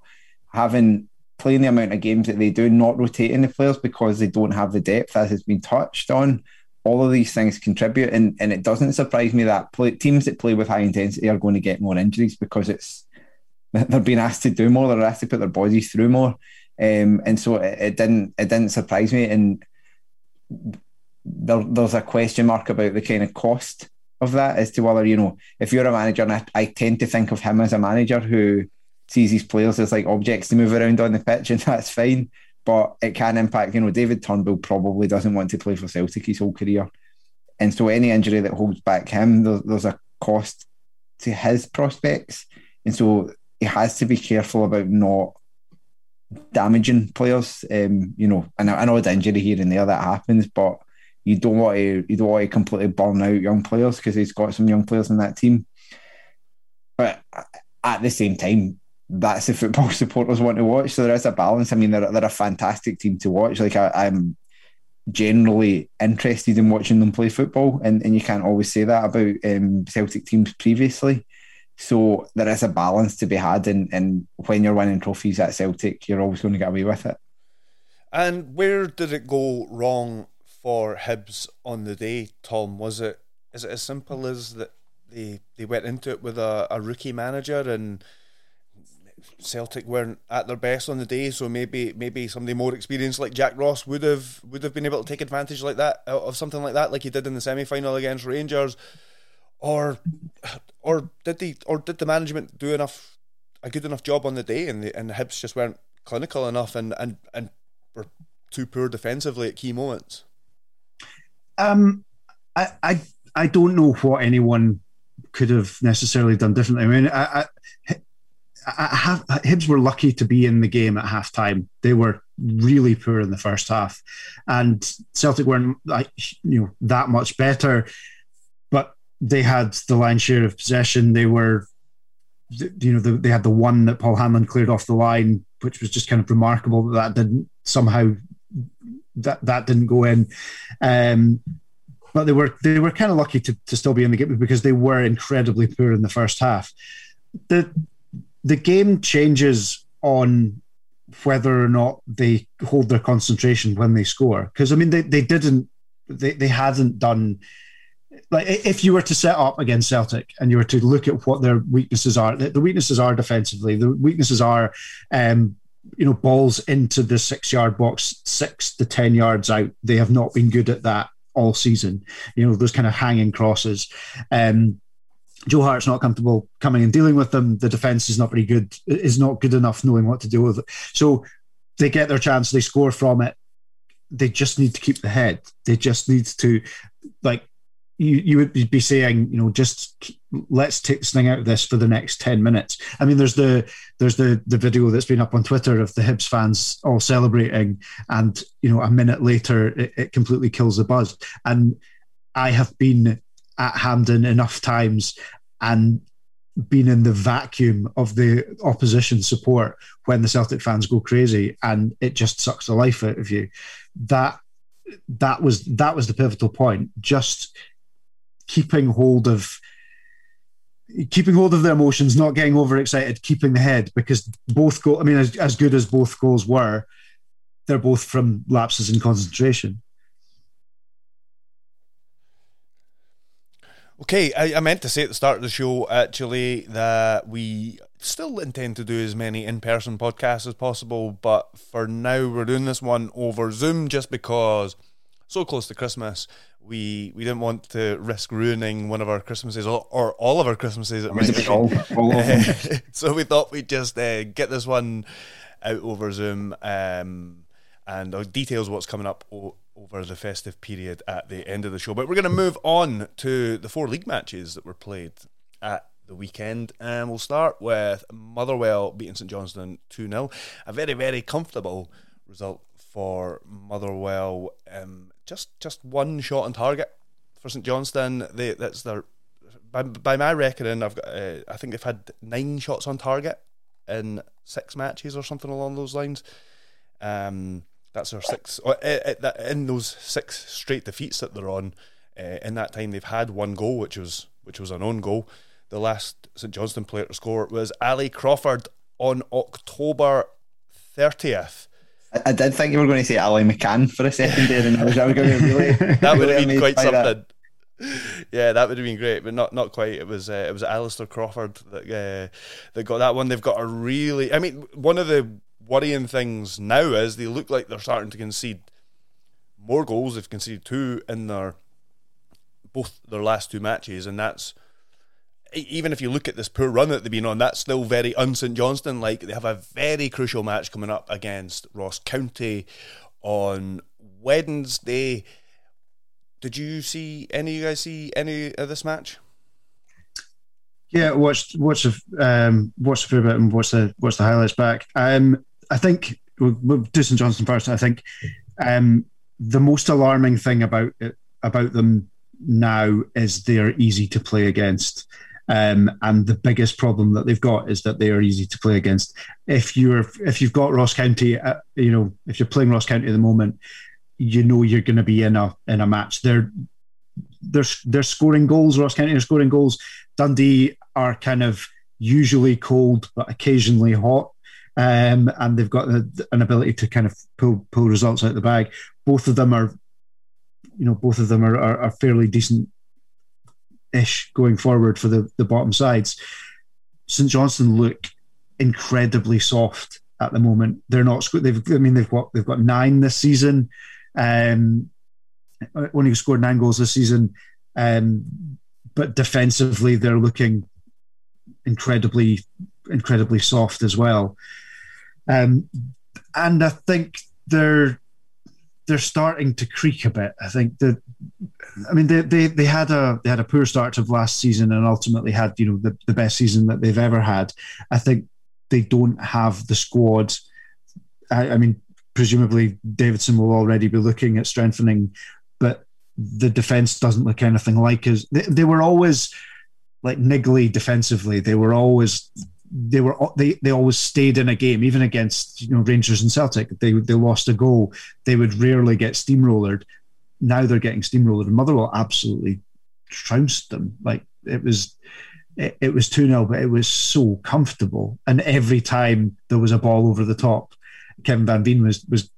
[0.52, 4.26] having playing the amount of games that they do, not rotating the players because they
[4.26, 6.42] don't have the depth, as has been touched on.
[6.84, 10.38] All of these things contribute, and, and it doesn't surprise me that play, teams that
[10.38, 13.04] play with high intensity are going to get more injuries because it's
[13.72, 16.36] they're being asked to do more, they're asked to put their bodies through more,
[16.80, 19.24] um, and so it, it, didn't it didn't surprise me.
[19.24, 19.64] And
[21.24, 23.88] there, there's a question mark about the kind of cost
[24.20, 27.00] of that as to whether you know if you're a manager, and I, I tend
[27.00, 28.66] to think of him as a manager who
[29.08, 32.30] sees these players as like objects to move around on the pitch, and that's fine.
[32.64, 36.26] But it can impact, you know, David Turnbull probably doesn't want to play for Celtic
[36.26, 36.90] his whole career.
[37.60, 40.66] And so any injury that holds back him, there's, there's a cost
[41.20, 42.44] to his prospects.
[42.84, 45.34] And so he has to be careful about not
[46.52, 47.64] damaging players.
[47.70, 50.78] Um, you know, I know the injury here and there that happens, but
[51.24, 54.32] you don't want to you don't want to completely burn out young players because he's
[54.32, 55.66] got some young players in that team.
[56.96, 57.20] But
[57.82, 60.92] at the same time, that's the football supporters want to watch.
[60.92, 61.72] So there is a balance.
[61.72, 63.60] I mean, they're, they're a fantastic team to watch.
[63.60, 64.36] Like I, am
[65.10, 69.36] generally interested in watching them play football, and, and you can't always say that about
[69.44, 71.26] um, Celtic teams previously.
[71.78, 75.54] So there is a balance to be had, and, and when you're winning trophies at
[75.54, 77.16] Celtic, you're always going to get away with it.
[78.12, 80.26] And where did it go wrong
[80.62, 82.78] for Hibs on the day, Thom?
[82.78, 83.20] Was it
[83.52, 84.72] is it as simple as that
[85.10, 88.02] they they went into it with a, a rookie manager and
[89.38, 93.32] Celtic weren't at their best on the day, so maybe maybe somebody more experienced like
[93.32, 96.62] Jack Ross would have would have been able to take advantage like that of something
[96.62, 98.76] like that, like he did in the semi final against Rangers,
[99.58, 99.98] or
[100.82, 103.18] or did the or did the management do enough
[103.62, 106.46] a good enough job on the day, and the and the Hibs just weren't clinical
[106.46, 107.50] enough and and and
[107.94, 108.06] were
[108.50, 110.24] too poor defensively at key moments.
[111.58, 112.04] Um,
[112.54, 113.00] I I
[113.34, 114.80] I don't know what anyone
[115.32, 116.84] could have necessarily done differently.
[116.84, 117.44] I mean, I, I
[118.66, 121.68] have, Hibs were lucky to be in the game at half time.
[121.82, 124.02] They were really poor in the first half,
[124.46, 126.10] and Celtic weren't like
[126.42, 127.86] you know that much better,
[128.70, 131.12] but they had the line share of possession.
[131.12, 131.66] They were,
[132.50, 135.90] you know, they had the one that Paul Hanlon cleared off the line, which was
[135.90, 138.14] just kind of remarkable that that didn't somehow
[139.16, 140.28] that that didn't go in.
[140.80, 141.40] Um,
[142.12, 144.36] but they were they were kind of lucky to, to still be in the game
[144.36, 146.72] because they were incredibly poor in the first half.
[147.48, 147.70] The
[148.46, 150.62] the game changes on
[151.24, 154.50] whether or not they hold their concentration when they score.
[154.52, 155.68] Because I mean, they, they didn't,
[156.06, 157.40] they, they hadn't done.
[158.30, 161.26] Like if you were to set up against Celtic and you were to look at
[161.26, 163.74] what their weaknesses are, the, weaknesses are defensively.
[163.74, 164.72] The weaknesses are,
[165.10, 165.56] um,
[165.96, 169.70] you know, balls into the six-yard box, six to ten yards out.
[169.82, 172.04] They have not been good at that all season.
[172.36, 173.92] You know, those kind of hanging crosses.
[174.30, 174.80] Um,
[175.48, 177.58] Joe Hart's not comfortable coming and dealing with them.
[177.58, 180.58] The defense is not very good, is not good enough knowing what to do with
[180.58, 180.64] it.
[180.92, 181.24] So
[181.78, 183.36] they get their chance, they score from it.
[184.10, 185.40] They just need to keep the head.
[185.64, 186.62] They just need to,
[187.22, 187.44] like,
[187.98, 190.12] you, you would be saying, you know, just
[190.50, 192.78] let's take this thing out of this for the next 10 minutes.
[193.00, 196.02] I mean, there's the there's the the video that's been up on Twitter of the
[196.02, 197.80] Hibs fans all celebrating,
[198.10, 201.16] and you know, a minute later it, it completely kills the buzz.
[201.46, 201.76] And
[202.34, 203.22] I have been
[203.58, 205.18] at Hampden enough times
[205.60, 206.00] and
[206.68, 211.94] been in the vacuum of the opposition support when the Celtic fans go crazy and
[212.00, 213.48] it just sucks the life out of you.
[214.06, 214.38] That
[215.08, 216.90] that was that was the pivotal point.
[217.00, 217.56] Just
[218.46, 219.60] keeping hold of
[221.10, 225.00] keeping hold of their emotions, not getting overexcited, keeping the head because both go.
[225.00, 226.86] I mean, as, as good as both goals were,
[227.66, 229.82] they're both from lapses in concentration.
[234.02, 237.78] Okay, I, I, meant to say at the start of the show actually that we
[237.98, 242.44] still intend to do as many in person podcasts as possible, but for now we're
[242.44, 244.76] doing this one over Zoom just because
[245.26, 246.28] so close to Christmas
[246.66, 250.46] we we didn't want to risk ruining one of our Christmases or, or all of
[250.46, 251.06] our Christmases.
[251.48, 252.22] all, all
[252.92, 255.04] so we thought we'd just uh, get this one
[255.62, 257.44] out over Zoom um,
[257.86, 259.24] and uh, details what's coming up
[259.76, 261.94] over the festive period at the end of the show.
[261.94, 265.12] But we're going to move on to the four league matches that were played
[265.60, 266.72] at the weekend.
[266.80, 270.30] And we'll start with Motherwell beating St Johnstone 2 0.
[270.66, 271.90] A very, very comfortable
[272.26, 274.50] result for Motherwell.
[274.70, 276.90] Um, just just one shot on target
[277.38, 278.26] for St Johnstone.
[278.32, 279.04] They, that's their.
[279.70, 281.06] By, by my reckoning, I've got.
[281.06, 283.38] Uh, I think they've had nine shots on target
[283.88, 286.22] in six matches or something along those lines.
[287.00, 287.64] Um,
[287.96, 288.60] that's our six.
[288.64, 288.74] Uh,
[289.22, 291.74] uh, in those six straight defeats that they're on,
[292.18, 295.26] uh, in that time they've had one goal, which was which was an own goal.
[295.70, 300.26] The last St Johnstone player to score was Ali Crawford on October
[300.72, 301.68] thirtieth.
[302.24, 304.76] I, did think you were going to say Ali McCann for a second there, and
[304.76, 305.72] I was, I was going to really.
[305.72, 306.92] that would have been quite something.
[306.92, 307.32] That.
[308.32, 309.94] Yeah, that would have been great, but not not quite.
[309.94, 312.34] It was uh, it was Alistair Crawford that uh,
[312.74, 313.28] that got that one.
[313.28, 314.32] They've got a really.
[314.32, 318.18] I mean, one of the worrying things now is they look like they're starting to
[318.18, 318.60] concede
[319.58, 320.14] more goals.
[320.14, 321.54] They've conceded two in their
[322.72, 324.54] both their last two matches, and that's
[325.52, 328.14] even if you look at this poor run that they've been on, that's still very
[328.16, 329.00] un St Johnstone.
[329.00, 332.66] Like they have a very crucial match coming up against Ross County
[333.22, 333.80] on
[334.20, 335.24] Wednesday.
[336.40, 337.54] Did you see any?
[337.56, 339.18] You guys see any of this match?
[340.90, 341.86] Yeah, watched watched
[342.18, 344.86] um, watched a fair bit and watched the watched the highlights back.
[344.94, 347.68] Um, I think we'll, Johnstone first.
[347.68, 348.02] I think
[348.64, 349.06] um,
[349.38, 355.06] the most alarming thing about it, about them now is they're easy to play against.
[355.48, 358.76] Um, and the biggest problem that they've got is that they are easy to play
[358.76, 359.16] against.
[359.46, 363.06] If you're if you've got Ross County, uh, you know if you're playing Ross County
[363.06, 363.60] at the moment,
[364.18, 366.22] you know you're going to be in a in a match.
[366.22, 366.50] They're
[367.42, 368.76] they're they're scoring goals.
[368.76, 369.78] Ross County are scoring goals.
[370.16, 374.32] Dundee are kind of usually cold but occasionally hot
[374.76, 378.34] um, and they've got a, an ability to kind of pull pull results out of
[378.34, 378.72] the bag.
[379.04, 379.72] Both of them are,
[380.78, 382.68] you know, both of them are, are, are fairly decent
[383.92, 386.20] ish going forward for the, the bottom sides.
[387.08, 388.08] St Johnstone look
[388.58, 390.82] incredibly soft at the moment.
[390.88, 391.26] They're not.
[391.32, 391.62] They've.
[391.70, 393.70] I mean, they've got they've got nine this season.
[394.16, 394.90] Um,
[395.94, 397.34] only scored nine goals this season,
[397.76, 398.58] um,
[398.94, 400.68] but defensively they're looking
[401.64, 402.40] incredibly
[402.90, 404.36] incredibly soft as well.
[405.28, 405.68] Um,
[406.34, 408.00] and I think they're
[408.86, 410.32] they're starting to creak a bit.
[410.40, 411.02] I think that
[411.90, 414.72] I mean they, they they had a they had a poor start of last season
[414.72, 417.52] and ultimately had you know the, the best season that they've ever had.
[417.90, 418.26] I think
[418.70, 420.34] they don't have the squad.
[421.30, 421.80] I, I mean,
[422.14, 425.14] presumably Davidson will already be looking at strengthening,
[425.58, 425.84] but
[426.16, 429.34] the defense doesn't look anything like as they, they were always
[430.02, 431.40] like niggly defensively.
[431.40, 432.30] They were always
[432.78, 436.30] they were they they always stayed in a game, even against you know Rangers and
[436.30, 436.68] Celtic.
[436.80, 437.92] They they lost a goal.
[438.24, 439.84] They would rarely get steamrollered.
[440.40, 441.46] Now they're getting steamrollered.
[441.46, 442.60] Motherwell absolutely
[443.08, 443.96] trounced them.
[444.02, 444.94] Like it was
[445.56, 448.18] it, it was 2 0, but it was so comfortable.
[448.26, 450.74] And every time there was a ball over the top,
[451.24, 452.30] Kevin Van Veen was was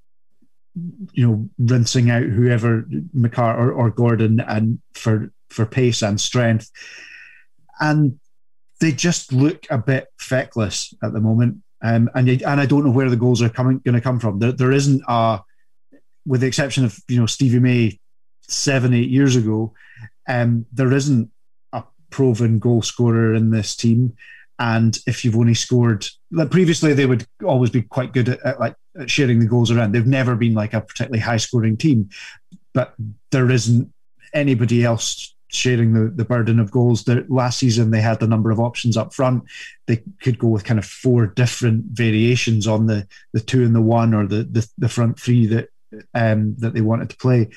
[1.12, 2.82] you know rinsing out whoever
[3.16, 6.70] McCart or, or Gordon and for for pace and strength.
[7.80, 8.20] And
[8.80, 11.58] they just look a bit feckless at the moment.
[11.82, 14.38] Um, and and I don't know where the goals are coming going to come from.
[14.38, 15.40] There, there isn't a,
[16.26, 17.98] with the exception of you know Stevie May
[18.42, 19.72] seven eight years ago,
[20.28, 21.30] um, there isn't
[21.72, 24.16] a proven goal scorer in this team.
[24.60, 28.58] And if you've only scored, like previously, they would always be quite good at, at
[28.58, 29.92] like at sharing the goals around.
[29.92, 32.10] They've never been like a particularly high scoring team,
[32.74, 32.94] but
[33.30, 33.92] there isn't
[34.34, 37.04] anybody else sharing the, the burden of goals.
[37.04, 39.44] The, last season, they had a number of options up front.
[39.86, 43.82] They could go with kind of four different variations on the the two and the
[43.82, 45.68] one, or the the, the front three that
[46.14, 47.48] um, that they wanted to play.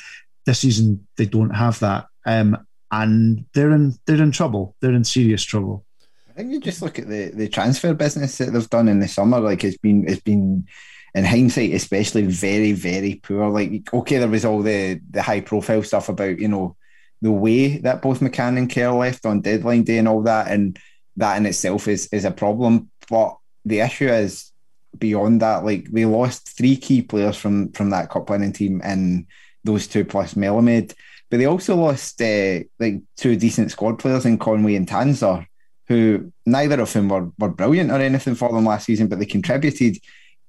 [0.46, 2.58] This season, they don't have that, um,
[2.92, 4.76] and they're in they're in trouble.
[4.80, 5.86] They're in serious trouble.
[6.30, 9.08] I think you just look at the the transfer business that they've done in the
[9.08, 9.40] summer.
[9.40, 10.68] Like it's been it's been
[11.14, 13.50] in hindsight, especially very very poor.
[13.50, 16.76] Like okay, there was all the the high profile stuff about you know
[17.22, 20.78] the way that both McCann and Kerr left on deadline day and all that, and
[21.18, 22.90] that in itself is is a problem.
[23.10, 24.52] But the issue is
[24.98, 25.64] beyond that.
[25.64, 29.28] Like they lost three key players from from that cup winning team, and
[29.64, 30.94] those two plus Melamed.
[31.30, 35.46] But they also lost uh, like two decent squad players in Conway and Tanser,
[35.88, 39.26] who neither of them were, were brilliant or anything for them last season, but they
[39.26, 39.98] contributed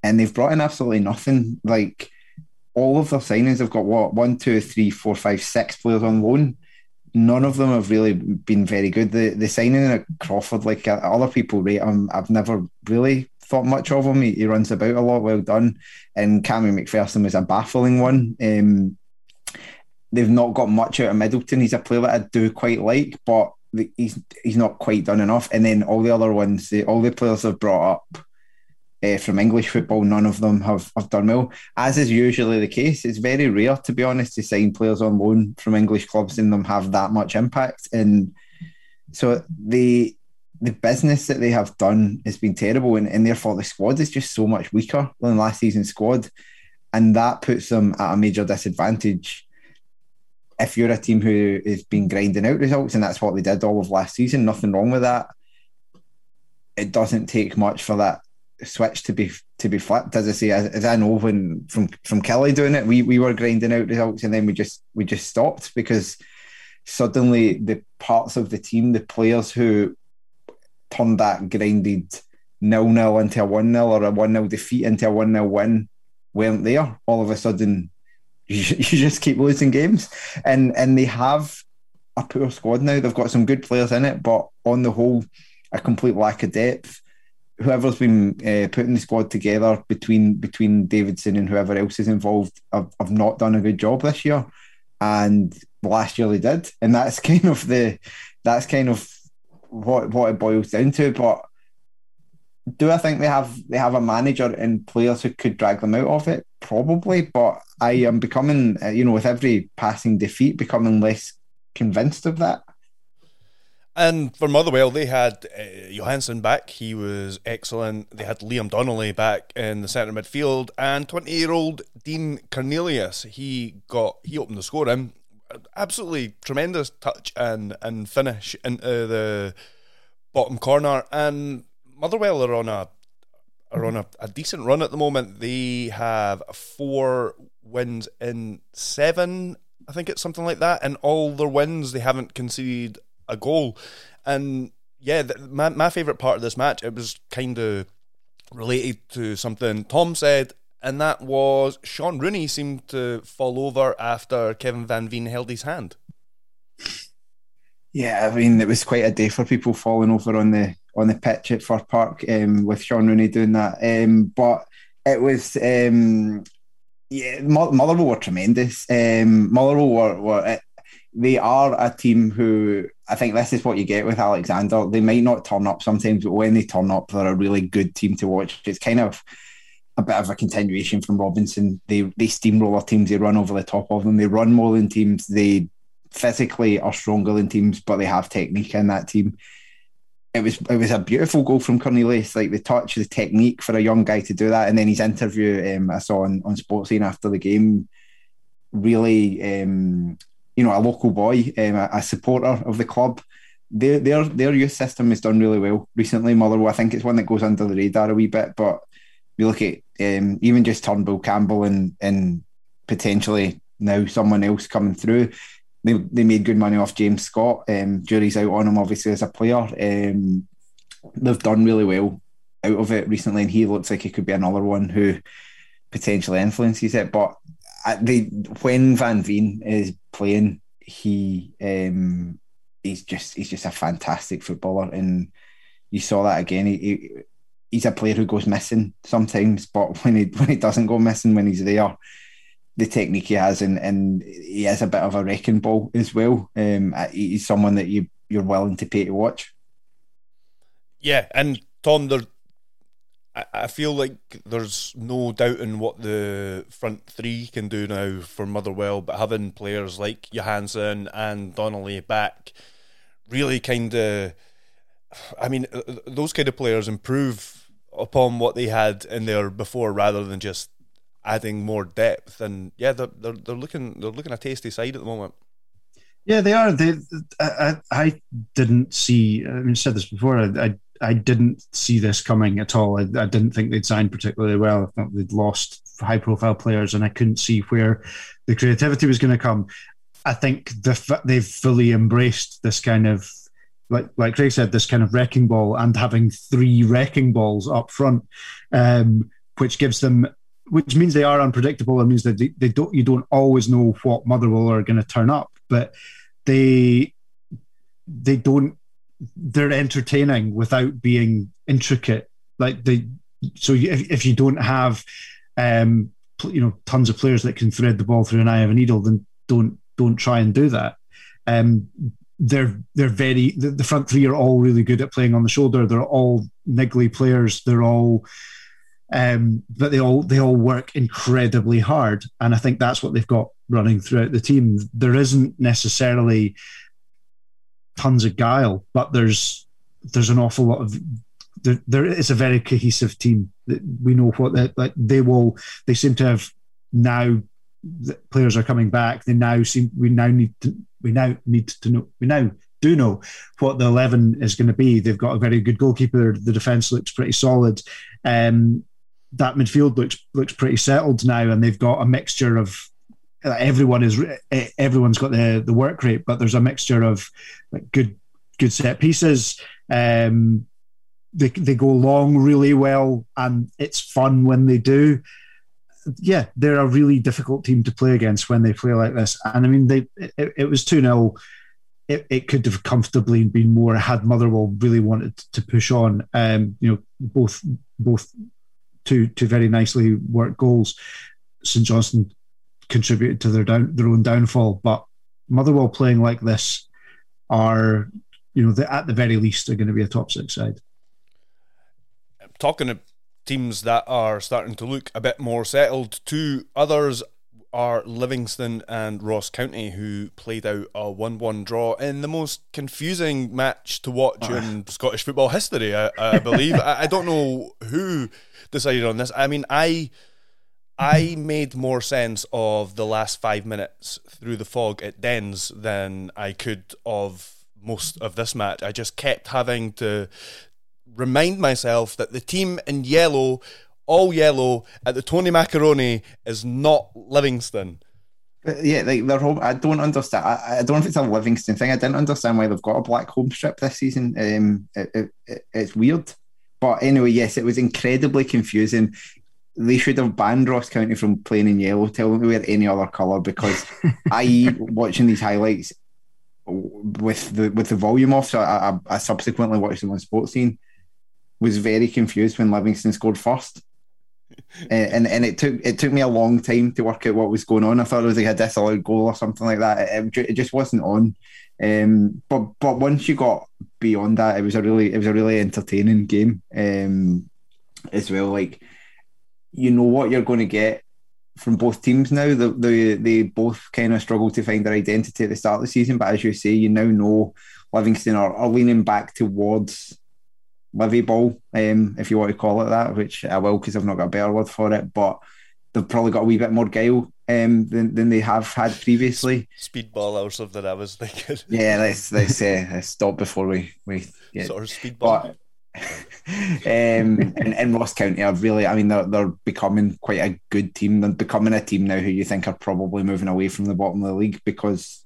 [0.03, 1.61] and they've brought in absolutely nothing.
[1.63, 2.11] Like
[2.75, 6.23] all of their signings have got what one, two, three, four, five, six players on
[6.23, 6.57] loan.
[7.15, 9.13] None of them have really been very good.
[9.13, 13.67] The the signing of Crawford, like uh, other people rate him, I've never really thought
[13.67, 14.23] much of him.
[14.23, 15.79] He, he runs about a lot, well done.
[16.17, 18.37] And Cammy McPherson was a baffling one.
[18.41, 18.97] Um,
[20.11, 21.61] they've not got much out of Middleton.
[21.61, 23.53] He's a player that I do quite like, but
[23.97, 25.49] he's he's not quite done enough.
[25.53, 28.19] And then all the other ones, all the players have brought up
[29.03, 31.53] uh, from English football, none of them have, have done well.
[31.77, 35.19] As is usually the case, it's very rare, to be honest, to sign players on
[35.19, 37.89] loan from English clubs and them have that much impact.
[37.93, 38.35] And
[39.13, 40.17] so the
[40.61, 44.11] the business that they have done has been terrible, and, and therefore the squad is
[44.11, 46.31] just so much weaker than last season's squad,
[46.93, 49.45] and that puts them at a major disadvantage.
[50.61, 53.65] If you're a team who has been grinding out results, and that's what they did
[53.65, 55.27] all of last season, nothing wrong with that.
[56.77, 58.21] It doesn't take much for that
[58.65, 60.17] switch to be to be flipped.
[60.17, 63.19] As I say, as, as I know when from from Killie doing it, we we
[63.19, 66.17] were grinding out results and then we just we just stopped because
[66.85, 69.97] suddenly the parts of the team, the players who
[70.91, 72.13] turned that grinded
[72.61, 75.47] nil nil into a one nil or a one nil defeat into a one nil
[75.47, 75.89] win
[76.35, 76.99] weren't there.
[77.07, 77.91] All of a sudden,
[78.47, 80.09] you, you just keep losing games,
[80.45, 81.57] and and they have
[82.17, 83.01] a poor squad now.
[83.01, 85.25] They've got some good players in it, but on the whole,
[85.73, 87.01] a complete lack of depth
[87.59, 92.61] whoever's been uh, putting the squad together between between Davidson and whoever else is involved
[92.73, 94.47] have, have not done a good job this year,
[95.01, 97.99] and last year they did, and that's kind of the
[98.45, 99.09] that's kind of
[99.69, 101.13] what what it boils down to.
[101.13, 101.43] But
[102.77, 105.95] do I think they have they have a manager and players who could drag them
[105.95, 106.47] out of it?
[106.61, 111.33] Probably, but I am becoming, uh, you know, with every passing defeat, becoming less
[111.75, 112.63] convinced of that.
[113.95, 116.71] And for Motherwell, they had uh, Johansen back.
[116.71, 118.11] He was excellent.
[118.11, 123.25] They had Liam Donnelly back in the centre midfield, and twenty-year-old Dean Cornelius.
[123.25, 125.13] He got he opened the score in
[125.77, 129.55] absolutely tremendous touch and and finish into the
[130.33, 131.05] bottom corner.
[131.13, 132.89] And Motherwell are on a
[133.71, 135.41] are on a, a decent run at the moment.
[135.41, 139.57] They have four wins in seven.
[139.87, 140.81] I think it's something like that.
[140.83, 142.99] And all their wins, they haven't conceded
[143.33, 143.77] a goal.
[144.25, 147.87] And yeah, the, my my favorite part of this match it was kind of
[148.53, 154.55] related to something Thom said, and that was Shaun Rooney seemed to fall over after
[154.55, 155.97] Kevin Van Veen held his hand.
[157.93, 161.09] Yeah, I mean it was quite a day for people falling over on the on
[161.09, 163.79] the pitch at Fir Park um, with Shaun Rooney doing that.
[163.83, 164.67] Um, but
[165.05, 166.45] it was um,
[167.11, 168.87] yeah, Motherwell were tremendous.
[168.89, 170.61] Um, Motherwell were, were
[171.15, 174.87] they are a team who I think this is what you get with Alexander.
[174.87, 177.95] They might not turn up sometimes, but when they turn up, they're a really good
[177.95, 178.63] team to watch.
[178.65, 179.23] It's kind of
[179.99, 181.83] a bit of a continuation from Robinson.
[181.89, 184.89] They they steamroller teams, they run over the top of them, they run more than
[184.89, 185.69] teams, they
[186.11, 189.37] physically are stronger than teams, but they have technique in that team.
[190.33, 193.77] It was it was a beautiful goal from Cornelius, like the touch, the technique for
[193.77, 196.57] a young guy to do that, and then his interview um, I saw on on
[196.57, 197.91] Sportscene after the game
[198.73, 200.17] really um,
[200.57, 203.21] you know, a local boy, um, a, a, supporter of the club.
[203.71, 206.35] Their, their their youth system has done really well recently.
[206.35, 208.81] Motherwell, I think it's one that goes under the radar a wee bit, but
[209.39, 212.43] we look at um, even just Turnbull, Campbell, and and
[212.87, 215.31] potentially now someone else coming through.
[215.85, 217.65] They, they made good money off James Scott.
[217.69, 219.57] Um, jury's out on him, obviously, as a player.
[219.57, 220.47] Um,
[221.17, 222.21] they've done really well
[222.63, 225.19] out of it recently, and he looks like he could be another one who
[225.91, 227.11] potentially influences it.
[227.11, 227.35] But
[228.01, 228.21] they
[228.61, 232.39] when Van Veen is playing, he um,
[232.83, 235.33] he's just he's just a fantastic footballer, and
[235.91, 236.67] you saw that again.
[236.67, 237.11] He, he,
[237.71, 241.35] he's a player who goes missing sometimes, but when he when he doesn't go missing,
[241.35, 241.97] when he's there,
[242.77, 246.15] the technique he has, and and he has a bit of a wrecking ball as
[246.15, 246.51] well.
[246.57, 249.53] Um, he's someone that you you're willing to pay to watch.
[251.01, 252.23] Yeah, and Thom, there
[253.35, 258.45] I, feel like there's no doubt in what the front three can do now for
[258.45, 262.53] Motherwell, but having players like Johansen and Donnelly back
[263.31, 264.35] really kind of,
[265.41, 269.93] I mean, uh, those kind of players improve upon what they had in there before,
[269.93, 270.71] rather than just
[271.25, 272.41] adding more depth.
[272.41, 275.35] And yeah, they're they're, they're looking they're looking a tasty side at the moment.
[276.25, 276.71] Yeah, they are.
[276.71, 276.95] They,
[277.41, 278.21] I, I
[278.55, 279.45] didn't see.
[279.45, 280.39] I mean, I said this before.
[280.39, 282.99] I, I, I didn't see this coming at all.
[282.99, 284.85] I, I didn't think they'd signed particularly well.
[284.97, 288.03] I thought they'd lost high-profile players, and I couldn't see where
[288.47, 289.67] the creativity was going to come.
[290.25, 293.29] I think the, they've fully embraced this kind of,
[293.91, 297.91] like like Craig said, this kind of wrecking ball, and having three wrecking balls up
[297.91, 298.27] front,
[298.73, 300.27] um, which gives them
[300.71, 302.01] which means they are unpredictable.
[302.01, 305.07] It means that they, they don't you don't always know what Motherwell are going to
[305.07, 305.95] turn up, but
[306.47, 307.13] they
[308.07, 308.79] they don't
[309.37, 312.31] they're entertaining without being intricate.
[312.59, 313.07] Like they
[313.55, 315.05] so if, if you don't have
[315.57, 316.13] um
[316.45, 318.75] you know tons of players that can thread the ball through an eye of a
[318.75, 320.97] needle, then don't don't try and do that.
[321.47, 321.89] Um,
[322.39, 325.49] they're they're very the, the front three are all really good at playing on the
[325.49, 325.87] shoulder.
[325.87, 327.63] They're all niggly players.
[327.65, 328.25] They're all
[329.13, 333.27] um, but they all they all work incredibly hard, and I think that's what they've
[333.27, 334.79] got running throughout the team.
[334.95, 336.57] There isn't necessarily
[338.03, 339.67] tons of guile, but there's
[340.03, 340.99] there's an awful lot of
[341.63, 343.53] there, there is a very cohesive team.
[344.03, 345.57] We know what they, like they will.
[345.87, 346.51] They seem to have
[346.93, 347.41] now.
[348.31, 349.25] Players are coming back.
[349.25, 349.91] They now seem.
[349.97, 350.77] We now need to.
[351.03, 352.09] We now need to know.
[352.21, 352.51] We now
[352.81, 353.23] do know
[353.61, 354.99] what the eleven is going to be.
[354.99, 356.37] They've got a very good goalkeeper.
[356.37, 357.83] The defense looks pretty solid.
[358.25, 358.85] Um,
[359.33, 362.77] that midfield looks looks pretty settled now, and they've got a mixture of
[363.45, 364.23] everyone is
[364.79, 367.29] everyone's got the the work rate, but there's a mixture of
[367.71, 368.19] like good
[368.59, 369.61] good set pieces.
[369.91, 370.67] Um,
[371.33, 375.23] they they go long really well, and it's fun when they do.
[376.19, 379.39] Yeah, they're a really difficult team to play against when they play like this.
[379.45, 381.35] And I mean, they it, it was two 0
[382.09, 386.27] it, it, could have comfortably been more had Motherwell really wanted to push on.
[386.35, 387.61] Um, you know, both
[387.99, 388.29] both
[389.05, 390.99] two two very nicely worked goals.
[391.65, 392.33] St Johnstone
[392.93, 395.05] contributed to their down their own downfall, but
[395.49, 396.87] Motherwell playing like this
[397.51, 398.09] are,
[398.55, 400.81] you know, at the very least are going to be a top six side.
[402.59, 403.01] Talking of
[403.45, 407.23] teams that are starting to look a bit more settled, two others
[407.73, 412.61] are Livingston and Ross County, who played out a 1 1 draw in the most
[412.73, 414.57] confusing match to watch ah.
[414.57, 416.75] in Scottish football history, I, I believe.
[416.79, 418.29] I, I, don't know who
[418.71, 419.33] decided on this.
[419.35, 420.11] I mean, I.
[421.03, 426.31] I made more sense of the last five minutes through the fog at Dens than
[426.37, 428.85] I could of most of this match.
[428.85, 430.29] I just kept having to
[431.13, 433.61] remind myself that the team in yellow
[434.07, 438.01] all yellow at the Tony Macaroni is not Livingston.
[438.81, 439.59] Yeah, like they're home.
[439.61, 440.45] I don't understand.
[440.45, 441.91] I, I, don't know if it's a Livingston thing.
[441.91, 444.37] I didn't understand why they've got a black home strip this season.
[444.39, 446.33] Um, it, it, it, it's weird.
[446.81, 449.15] But anyway, yes, it was incredibly confusing.
[449.77, 452.09] They should have banned Ross County from playing in yellow.
[452.09, 453.87] Tell them to wear any other colour because
[454.31, 455.93] I watching these highlights
[456.67, 458.49] with the with the volume off.
[458.49, 460.79] So I, I, I subsequently watched them on Sportscene.
[461.61, 463.83] Was very confused when Livingston scored first
[464.91, 467.65] and and it took it took me a long time to work out what was
[467.65, 468.01] going on.
[468.01, 470.09] I thought it was like a disallowed goal or something like that.
[470.09, 471.37] It, it just wasn't on.
[471.83, 473.67] Um, but but once you got
[474.01, 477.49] beyond that, it was a really it was a really entertaining game um,
[478.13, 478.47] as well.
[478.47, 478.83] Like
[479.73, 481.03] you know what you're going to get
[481.57, 482.55] from both teams now.
[482.55, 485.81] The, the they both kind of struggled to find their identity at the start of
[485.83, 487.55] the season, but as you say, you now know
[487.93, 490.19] Livingston are, are leaning back towards
[490.95, 494.05] Livy ball, um, if you want to call it that, which I will because I've
[494.05, 495.13] not got a better word for it.
[495.15, 495.39] But
[495.93, 499.69] they've probably got a wee bit more guile um, than, than they have had previously.
[499.81, 500.85] Speedball or something.
[500.85, 501.57] I was thinking.
[501.69, 504.65] Yeah, let's let's uh, stop before we we yeah.
[504.65, 505.19] sort of speedball.
[505.19, 505.57] But,
[505.95, 510.95] um, in, in Ross County, I've really, I mean, they're, they're becoming quite a good
[510.95, 511.21] team.
[511.21, 514.23] They're becoming a team now who you think are probably moving away from the bottom
[514.23, 515.25] of the league because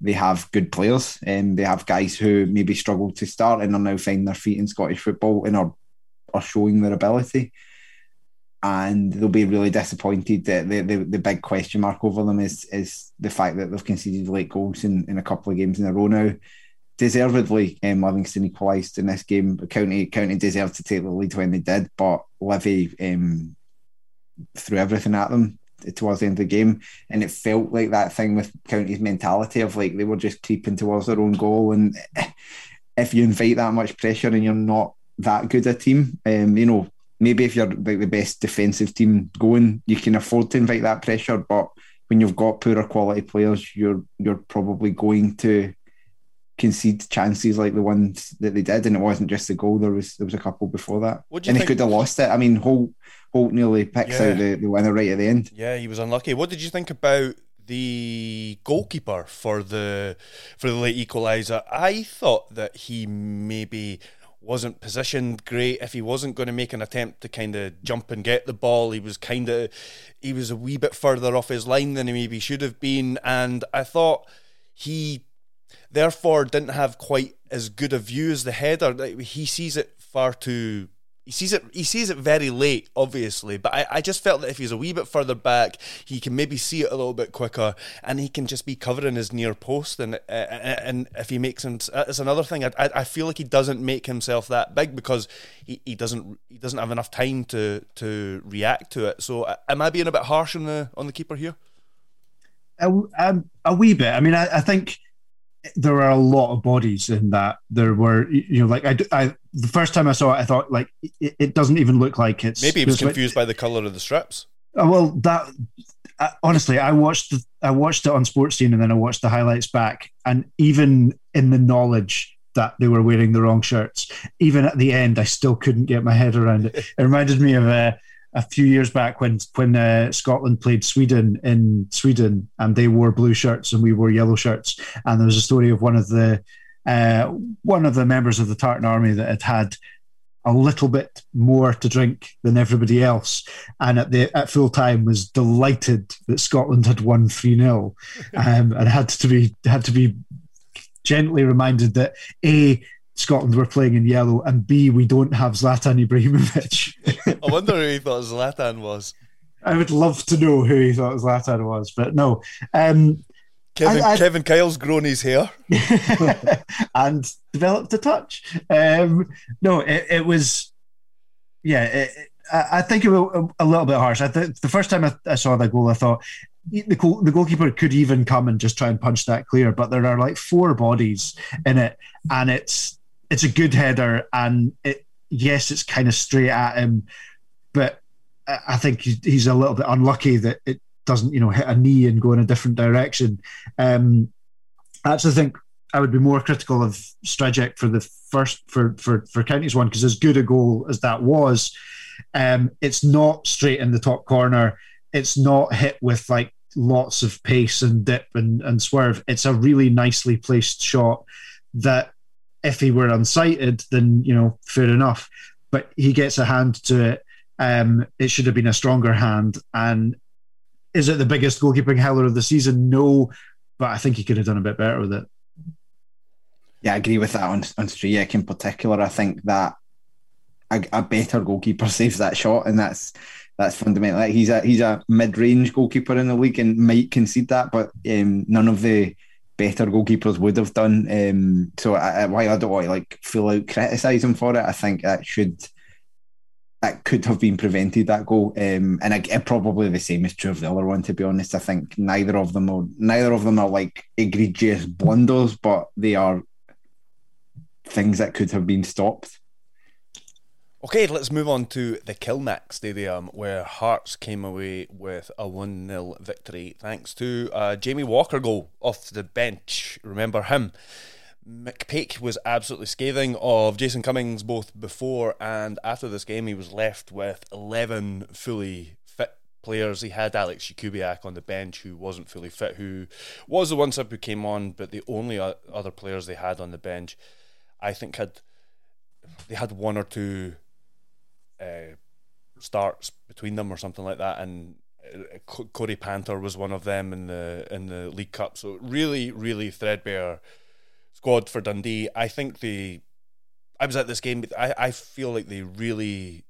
[0.00, 3.80] they have good players and they have guys who maybe struggled to start and are
[3.80, 5.74] now finding their feet in Scottish football and are,
[6.32, 7.52] are showing their ability.
[8.62, 12.64] And they'll be really disappointed that the, the, the big question mark over them is
[12.72, 15.86] is the fact that they've conceded late goals in, in a couple of games in
[15.86, 16.34] a row now.
[16.98, 19.56] Deservedly, um, Livingston equalised in this game.
[19.68, 23.56] County County deserved to take the lead when they did, but Livy um,
[24.56, 25.58] threw everything at them
[25.94, 29.60] towards the end of the game, and it felt like that thing with County's mentality
[29.60, 31.96] of like they were just creeping towards their own goal, and
[32.96, 36.66] if you invite that much pressure and you're not that good a team, um, you
[36.66, 36.90] know,
[37.20, 41.02] maybe if you're like the best defensive team going, you can afford to invite that
[41.02, 41.68] pressure, but
[42.08, 45.72] when you've got poorer quality players, you're you're probably going to
[46.58, 49.78] concede chances like the ones that they did, and it wasn't just the goal.
[49.78, 51.58] There was there was a couple before that, and think?
[51.58, 52.28] they could have lost it.
[52.28, 52.90] I mean, Holt
[53.32, 54.30] Holt nearly picks yeah.
[54.30, 55.50] out the, the winner right at the end.
[55.52, 56.34] Yeah, he was unlucky.
[56.34, 57.36] What did you think about
[57.68, 60.16] the goalkeeper for the
[60.56, 61.62] for the late equaliser.
[61.70, 64.00] I thought that he maybe
[64.40, 65.78] wasn't positioned great.
[65.80, 68.52] If he wasn't going to make an attempt to kind of jump and get the
[68.52, 69.70] ball, he was kind of
[70.18, 73.18] he was a wee bit further off his line than he maybe should have been.
[73.22, 74.26] And I thought
[74.72, 75.24] he
[75.90, 78.94] therefore didn't have quite as good a view as the header.
[79.18, 80.88] He sees it far too
[81.28, 81.62] he sees it.
[81.74, 83.58] He sees it very late, obviously.
[83.58, 86.34] But I, I just felt that if he's a wee bit further back, he can
[86.34, 89.52] maybe see it a little bit quicker, and he can just be covering his near
[89.52, 90.00] post.
[90.00, 92.64] And uh, uh and if he makes him, uh, it's another thing.
[92.64, 95.28] I, I feel like he doesn't make himself that big because
[95.62, 99.22] he, he doesn't he doesn't have enough time to to react to it.
[99.22, 101.56] So uh, am I being a bit harsh on the on the keeper here?
[102.78, 104.14] A, a, a wee bit.
[104.14, 104.98] I mean, I, I think
[105.76, 107.58] there are a lot of bodies in that.
[107.70, 110.70] There were, you know, like I, I the first time I saw it, I thought
[110.70, 112.62] like it, it doesn't even look like it's.
[112.62, 114.46] Maybe he was confused like, by the color of the strips.
[114.78, 115.48] Uh, well, that
[116.18, 119.28] uh, honestly, I watched the, I watched it on Sportscene and then I watched the
[119.28, 124.64] highlights back, and even in the knowledge that they were wearing the wrong shirts, even
[124.64, 126.76] at the end, I still couldn't get my head around it.
[126.76, 127.70] It reminded me of a.
[127.70, 127.92] Uh,
[128.38, 133.10] a few years back when when uh, Scotland played Sweden in Sweden and they wore
[133.10, 134.78] blue shirts and we wore yellow shirts.
[135.04, 136.44] And there was a story of one of the
[136.86, 137.32] uh,
[137.62, 139.76] one of the members of the Tartan Army that had had
[140.44, 143.42] a little bit more to drink than everybody else,
[143.80, 147.96] and at the at full time was delighted that Scotland had won three 0
[148.36, 150.14] um, and had to be had to be
[151.02, 152.14] gently reminded that
[152.44, 152.80] a
[153.18, 157.38] Scotland were playing in yellow, and B, we don't have Zlatan Ibrahimovic.
[157.42, 159.12] I wonder who he thought Zlatan was.
[159.64, 162.42] I would love to know who he thought Zlatan was, but no.
[162.72, 163.24] Um,
[163.74, 165.50] Kevin, I, I, Kevin Kyle's grown his hair
[166.94, 168.56] and developed a touch.
[168.70, 169.28] Um,
[169.60, 170.72] no, it, it, was,
[171.64, 172.10] yeah, it,
[172.52, 174.20] I think it was a, little bit harsh.
[174.20, 176.22] I th- the first time I, I, saw that goal, I thought
[176.70, 179.90] the, goal, the goalkeeper could even come and just try and punch that clear, but
[179.90, 181.34] there are like four bodies
[181.66, 181.98] in it,
[182.30, 182.97] and it's
[183.30, 187.06] it's a good header, and it yes, it's kind of straight at him,
[187.72, 188.00] but
[188.46, 192.06] I think he's a little bit unlucky that it doesn't, you know, hit a knee
[192.06, 193.40] and go in a different direction.
[193.76, 194.32] Um,
[195.04, 195.58] I actually think
[195.92, 196.92] I would be more critical of
[197.26, 198.00] Stryjek for the
[198.30, 201.76] first for for for County's one because as good a goal as that was,
[202.34, 204.78] um, it's not straight in the top corner.
[205.12, 209.22] It's not hit with like lots of pace and dip and, and swerve.
[209.26, 211.24] It's a really nicely placed shot
[211.74, 212.12] that
[212.62, 215.28] if he were unsighted, then you know, fair enough.
[215.70, 217.24] But he gets a hand to it.
[217.58, 219.58] Um, it should have been a stronger hand.
[219.74, 220.16] And
[220.94, 222.88] is it the biggest goalkeeping howler of the season?
[222.88, 223.30] No,
[223.78, 225.24] but I think he could have done a bit better with it.
[226.82, 229.00] Yeah, I agree with that on on Stryjek in particular.
[229.00, 229.74] I think that
[230.70, 233.12] a, a, better goalkeeper saves that shot, and that's
[233.56, 234.20] that's fundamental.
[234.20, 237.72] Like he's a he's a mid range goalkeeper in the league and might concede that,
[237.72, 239.16] but um, none of the
[239.58, 241.06] better goalkeepers would have done.
[241.10, 244.64] Um, so I, while I don't want to like full out criticise him for it,
[244.64, 245.62] I think that should
[246.80, 248.52] that could have been prevented that goal.
[248.56, 251.02] Um, and I, probably the same is true of the other one.
[251.02, 254.86] To be honest, I think neither of them are neither of them are like egregious
[254.86, 256.42] blunders, but they are
[257.84, 259.40] things that could have been stopped.
[260.84, 265.88] Okay, let's move on to the Kilmac Stadium, where Hearts came away with a 1
[265.88, 269.98] 0 victory thanks to Jamie Walker goal off the bench.
[270.04, 270.70] Remember him?
[271.44, 276.46] McPake was absolutely scathing of Jason Cummings both before and after this game.
[276.46, 280.02] He was left with 11 fully fit players.
[280.02, 283.08] He had Alex Jakubiak on the bench who wasn't fully fit, who
[283.48, 286.70] was the one sub who came on, but the only other players they had on
[286.70, 287.18] the bench,
[287.80, 288.42] I think, had
[289.48, 290.54] they had one or two
[291.60, 291.96] uh,
[292.58, 294.76] starts between them or something like that, and
[295.14, 298.58] uh, Corey Panther was one of them in the in the League Cup.
[298.58, 300.40] So really, really threadbare
[301.12, 302.08] squad for Dundee.
[302.14, 303.02] I think they.
[303.80, 304.44] I was at this game.
[304.58, 306.44] I I feel like they really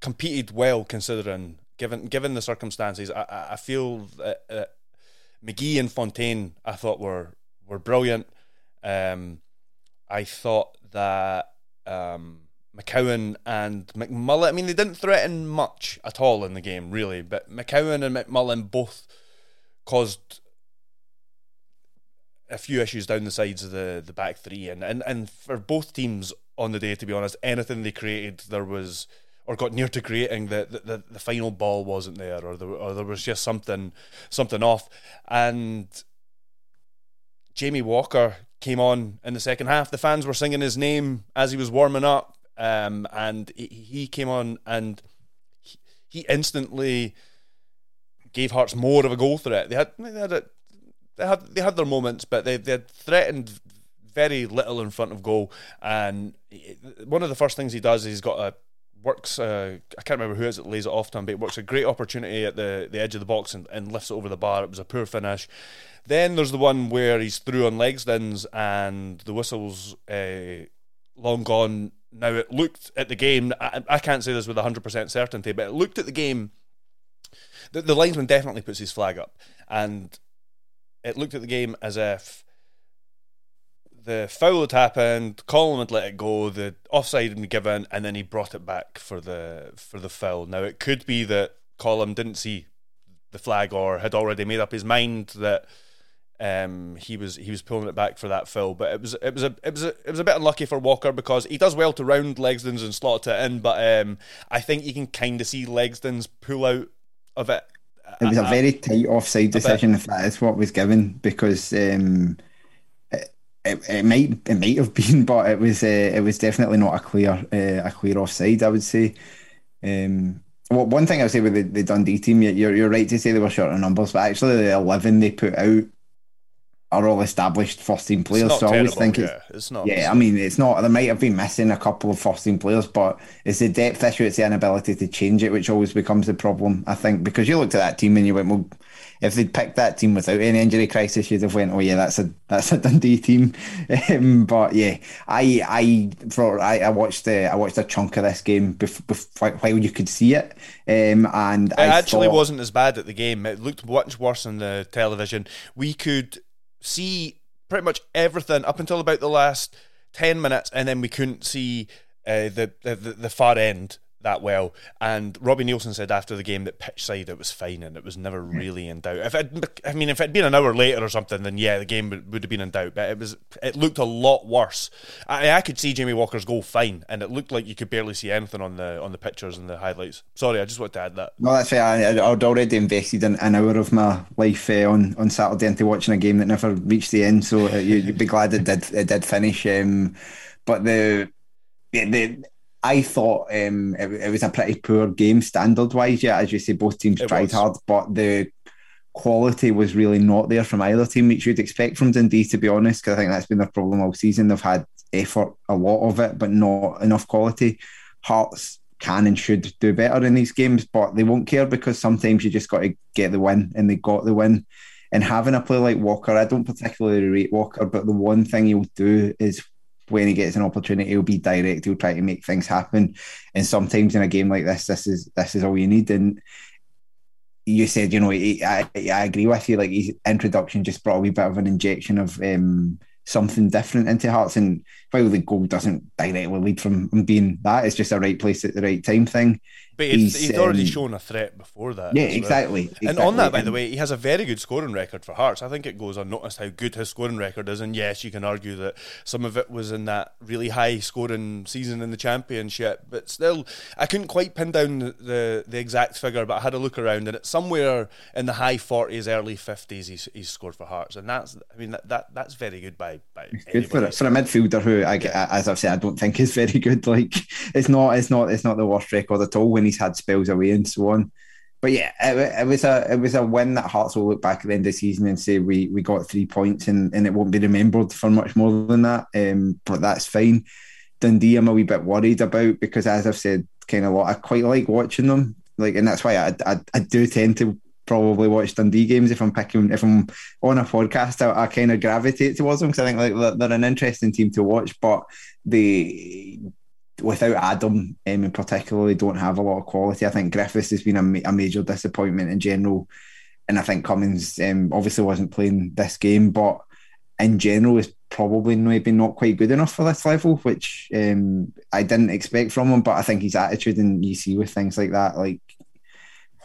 [0.00, 3.10] competed well considering given given the circumstances.
[3.10, 4.64] I I feel that uh,
[5.44, 7.34] McGhee and Fontaine I thought were
[7.66, 8.26] were brilliant.
[8.82, 9.40] Um,
[10.08, 11.46] I thought that
[11.86, 12.40] um,
[12.76, 14.48] McCowan and McMullen.
[14.48, 17.22] I mean, they didn't threaten much at all in the game, really.
[17.22, 19.06] But McCowan and McMullen both
[19.84, 20.40] caused
[22.48, 25.56] a few issues down the sides of the, the back three, and, and and for
[25.56, 29.06] both teams on the day, to be honest, anything they created, there was
[29.46, 32.94] or got near to creating the the, the final ball wasn't there, or there or
[32.94, 33.92] there was just something
[34.28, 34.88] something off,
[35.28, 36.04] and
[37.54, 39.90] Jamie Walker came on in the second half.
[39.90, 44.28] The fans were singing his name as he was warming up um, and he came
[44.28, 45.02] on and
[46.08, 47.14] he instantly
[48.34, 49.70] gave Hearts more of a goal threat.
[49.70, 50.44] They had they had, a,
[51.16, 53.60] they had they had their moments, but they they had threatened
[54.12, 55.50] very little in front of goal.
[55.80, 56.34] And
[57.06, 58.54] one of the first things he does is he's got a
[59.02, 59.38] works.
[59.38, 61.40] Uh, I can't remember who it is it lays it off to him, but it
[61.40, 64.14] works a great opportunity at the, the edge of the box and, and lifts it
[64.14, 64.64] over the bar.
[64.64, 65.48] It was a poor finish.
[66.06, 70.66] Then there's the one where he's through on Legzdins and the whistle's uh,
[71.16, 71.92] long gone.
[72.12, 73.52] Now it looked at the game.
[73.60, 76.52] I, I can't say this with hundred percent certainty, but it looked at the game.
[77.72, 79.36] The, the linesman definitely puts his flag up,
[79.68, 80.18] and
[81.04, 82.44] it looked at the game as if
[84.04, 88.04] the foul had happened, Collum had let it go, the offside had been given, and
[88.04, 90.46] then he brought it back for the for the foul.
[90.46, 92.66] Now it could be that Collum didn't see
[93.30, 95.66] the flag or had already made up his mind that
[96.40, 98.74] um, he was he was pulling it back for that foul.
[98.74, 100.78] But it was it was a it was a, it was a bit unlucky for
[100.78, 104.18] Walker because he does well to round Legzdins and slot it in, but um,
[104.50, 106.88] I think you can kind of see Legzdins pull out
[107.36, 107.64] of it.
[108.20, 111.72] It was a, very tight offside decision if that is what was given because.
[111.72, 112.38] Um,
[113.62, 116.94] it, it might it might have been, but it was uh, it was definitely not
[116.94, 118.62] a clear uh, a clear offside.
[118.62, 119.14] I would say.
[119.82, 123.08] Um, well, one thing I would say with the, the Dundee team, you're you're right
[123.08, 125.84] to say they were short of numbers, but actually the eleven they put out
[126.92, 128.58] are all established first team players.
[128.58, 129.86] So I always think it's, yeah, it's not.
[129.86, 130.80] Yeah, I mean, it's not.
[130.80, 134.02] They might have been missing a couple of first team players, but it's the depth
[134.02, 134.24] issue.
[134.24, 136.82] It's the inability to change it, which always becomes the problem.
[136.88, 138.68] I think because you looked at that team and you went, well,
[139.20, 142.18] if they'd picked that team without any injury crisis, you'd have went, oh yeah, that's
[142.18, 143.54] a that's a Dundee team.
[144.08, 148.24] Um, but yeah, I I for I, I watched uh, I watched a chunk of
[148.24, 150.56] this game before, before while you could see it,
[150.88, 153.46] um, and it I actually thought, wasn't as bad at the game.
[153.46, 155.46] It looked much worse on the television.
[155.76, 156.40] We could
[156.80, 159.74] see pretty much everything up until about the last
[160.12, 161.86] 10 minutes, and then we couldn't see
[162.26, 164.74] uh, the, the, the far end that well.
[165.00, 168.04] And Robbie Neilson said after the game that pitch side it was fine and it
[168.04, 169.18] was never really in doubt.
[169.18, 171.78] If it, I mean, if it had been an hour later or something, then yeah,
[171.78, 172.94] the game would, would have been in doubt.
[172.94, 174.90] But it was, it looked a lot worse.
[175.26, 178.14] I, I could see Jamie Walker's goal fine, and it looked like you could barely
[178.14, 180.22] see anything on the on the pictures and the highlights.
[180.34, 181.32] Sorry, I just wanted to add that.
[181.38, 181.82] No, that's fair.
[181.82, 185.86] I, I'd already invested an, an hour of my life uh, on on Saturday into
[185.86, 187.44] watching a game that never reached the end.
[187.44, 189.66] So uh, you, would be glad it did it did finish.
[189.66, 190.14] Um,
[190.64, 191.30] but the,
[191.92, 192.44] the
[192.82, 196.22] I thought um, it, it, was a pretty poor game standard wise.
[196.22, 197.52] Yeah, as you say, both teams it tried was.
[197.52, 198.50] hard, but the
[199.12, 202.68] quality was really not there from either team, which you'd expect from Dundee, to be
[202.68, 204.48] honest, because I think that's been their problem all season.
[204.48, 207.78] They've had effort, a lot of it, but not enough quality.
[208.22, 212.44] Hearts can and should do better in these games, but they won't care because sometimes
[212.44, 214.64] you just got to get the win, and they got the win.
[215.12, 218.66] And having a player like Walker, I don't particularly rate Walker, but the one thing
[218.66, 219.62] he'll do is
[220.10, 221.84] when he gets an opportunity, he'll be direct.
[221.84, 223.14] He'll try to make things happen.
[223.54, 226.10] And sometimes in a game like this, this is this is all you need.
[226.10, 226.40] And
[227.66, 229.76] you said, you know, I, I agree with you.
[229.76, 234.08] Like his introduction just brought a wee bit of an injection of um, something different
[234.08, 234.56] into Hearts.
[234.56, 238.64] And while the goal doesn't directly lead from being that, it's just a right place
[238.64, 239.60] at the right time thing.
[240.00, 242.16] But he's, he's already um, shown a threat before that.
[242.16, 244.92] Yeah, exactly, exactly, And on that, by the way, he has a very good scoring
[244.92, 245.60] record for Hearts.
[245.60, 247.82] I think it goes unnoticed how good his scoring record is.
[247.82, 248.94] And yes, you can argue that
[249.24, 253.08] some of it was in that really high scoring season in the Championship.
[253.10, 253.66] But still,
[253.98, 256.98] I couldn't quite pin down the, the, the exact figure, but I had a look
[256.98, 261.14] around and it's somewhere in the high 40s, early 50s he's, he's scored for Hearts.
[261.14, 264.26] And that's, I mean, that, that that's very good by, by good for, a, for
[264.26, 265.16] a midfielder who, I,
[265.54, 267.06] as I've said, I don't think is very good.
[267.10, 267.34] Like,
[267.74, 270.48] it's not, it's not, it's not the worst record at all when he's had spells
[270.48, 271.32] away and so on.
[271.80, 274.60] But yeah, it, it, was a it was a win that Hearts will look back
[274.60, 277.26] at the end of the season and say we we got three points and, and
[277.26, 279.26] it won't be remembered for much more than that.
[279.34, 280.64] Um, but that's fine.
[281.20, 284.28] Dundee, I'm a wee bit worried about because, as I've said, kind of a lot.
[284.28, 287.78] I quite like watching them, like, and that's why I, I, I do tend to
[288.06, 290.26] probably watch Dundee games if I'm picking if I'm
[290.62, 291.40] on a podcast.
[291.40, 294.50] I, I kind of gravitate towards them because I think like they're an interesting team
[294.52, 295.24] to watch, but
[295.64, 296.58] they
[297.22, 300.26] without Adam, um, particularly, don't have a lot of quality.
[300.26, 303.08] I think Griffiths has been a, a major disappointment in general,
[303.68, 306.80] and I think Cummings um, obviously wasn't playing this game, but
[307.38, 312.02] in general is probably maybe not quite good enough for this level, which um, I
[312.02, 313.02] didn't expect from him.
[313.02, 315.60] But I think his attitude, and you see with things like that, like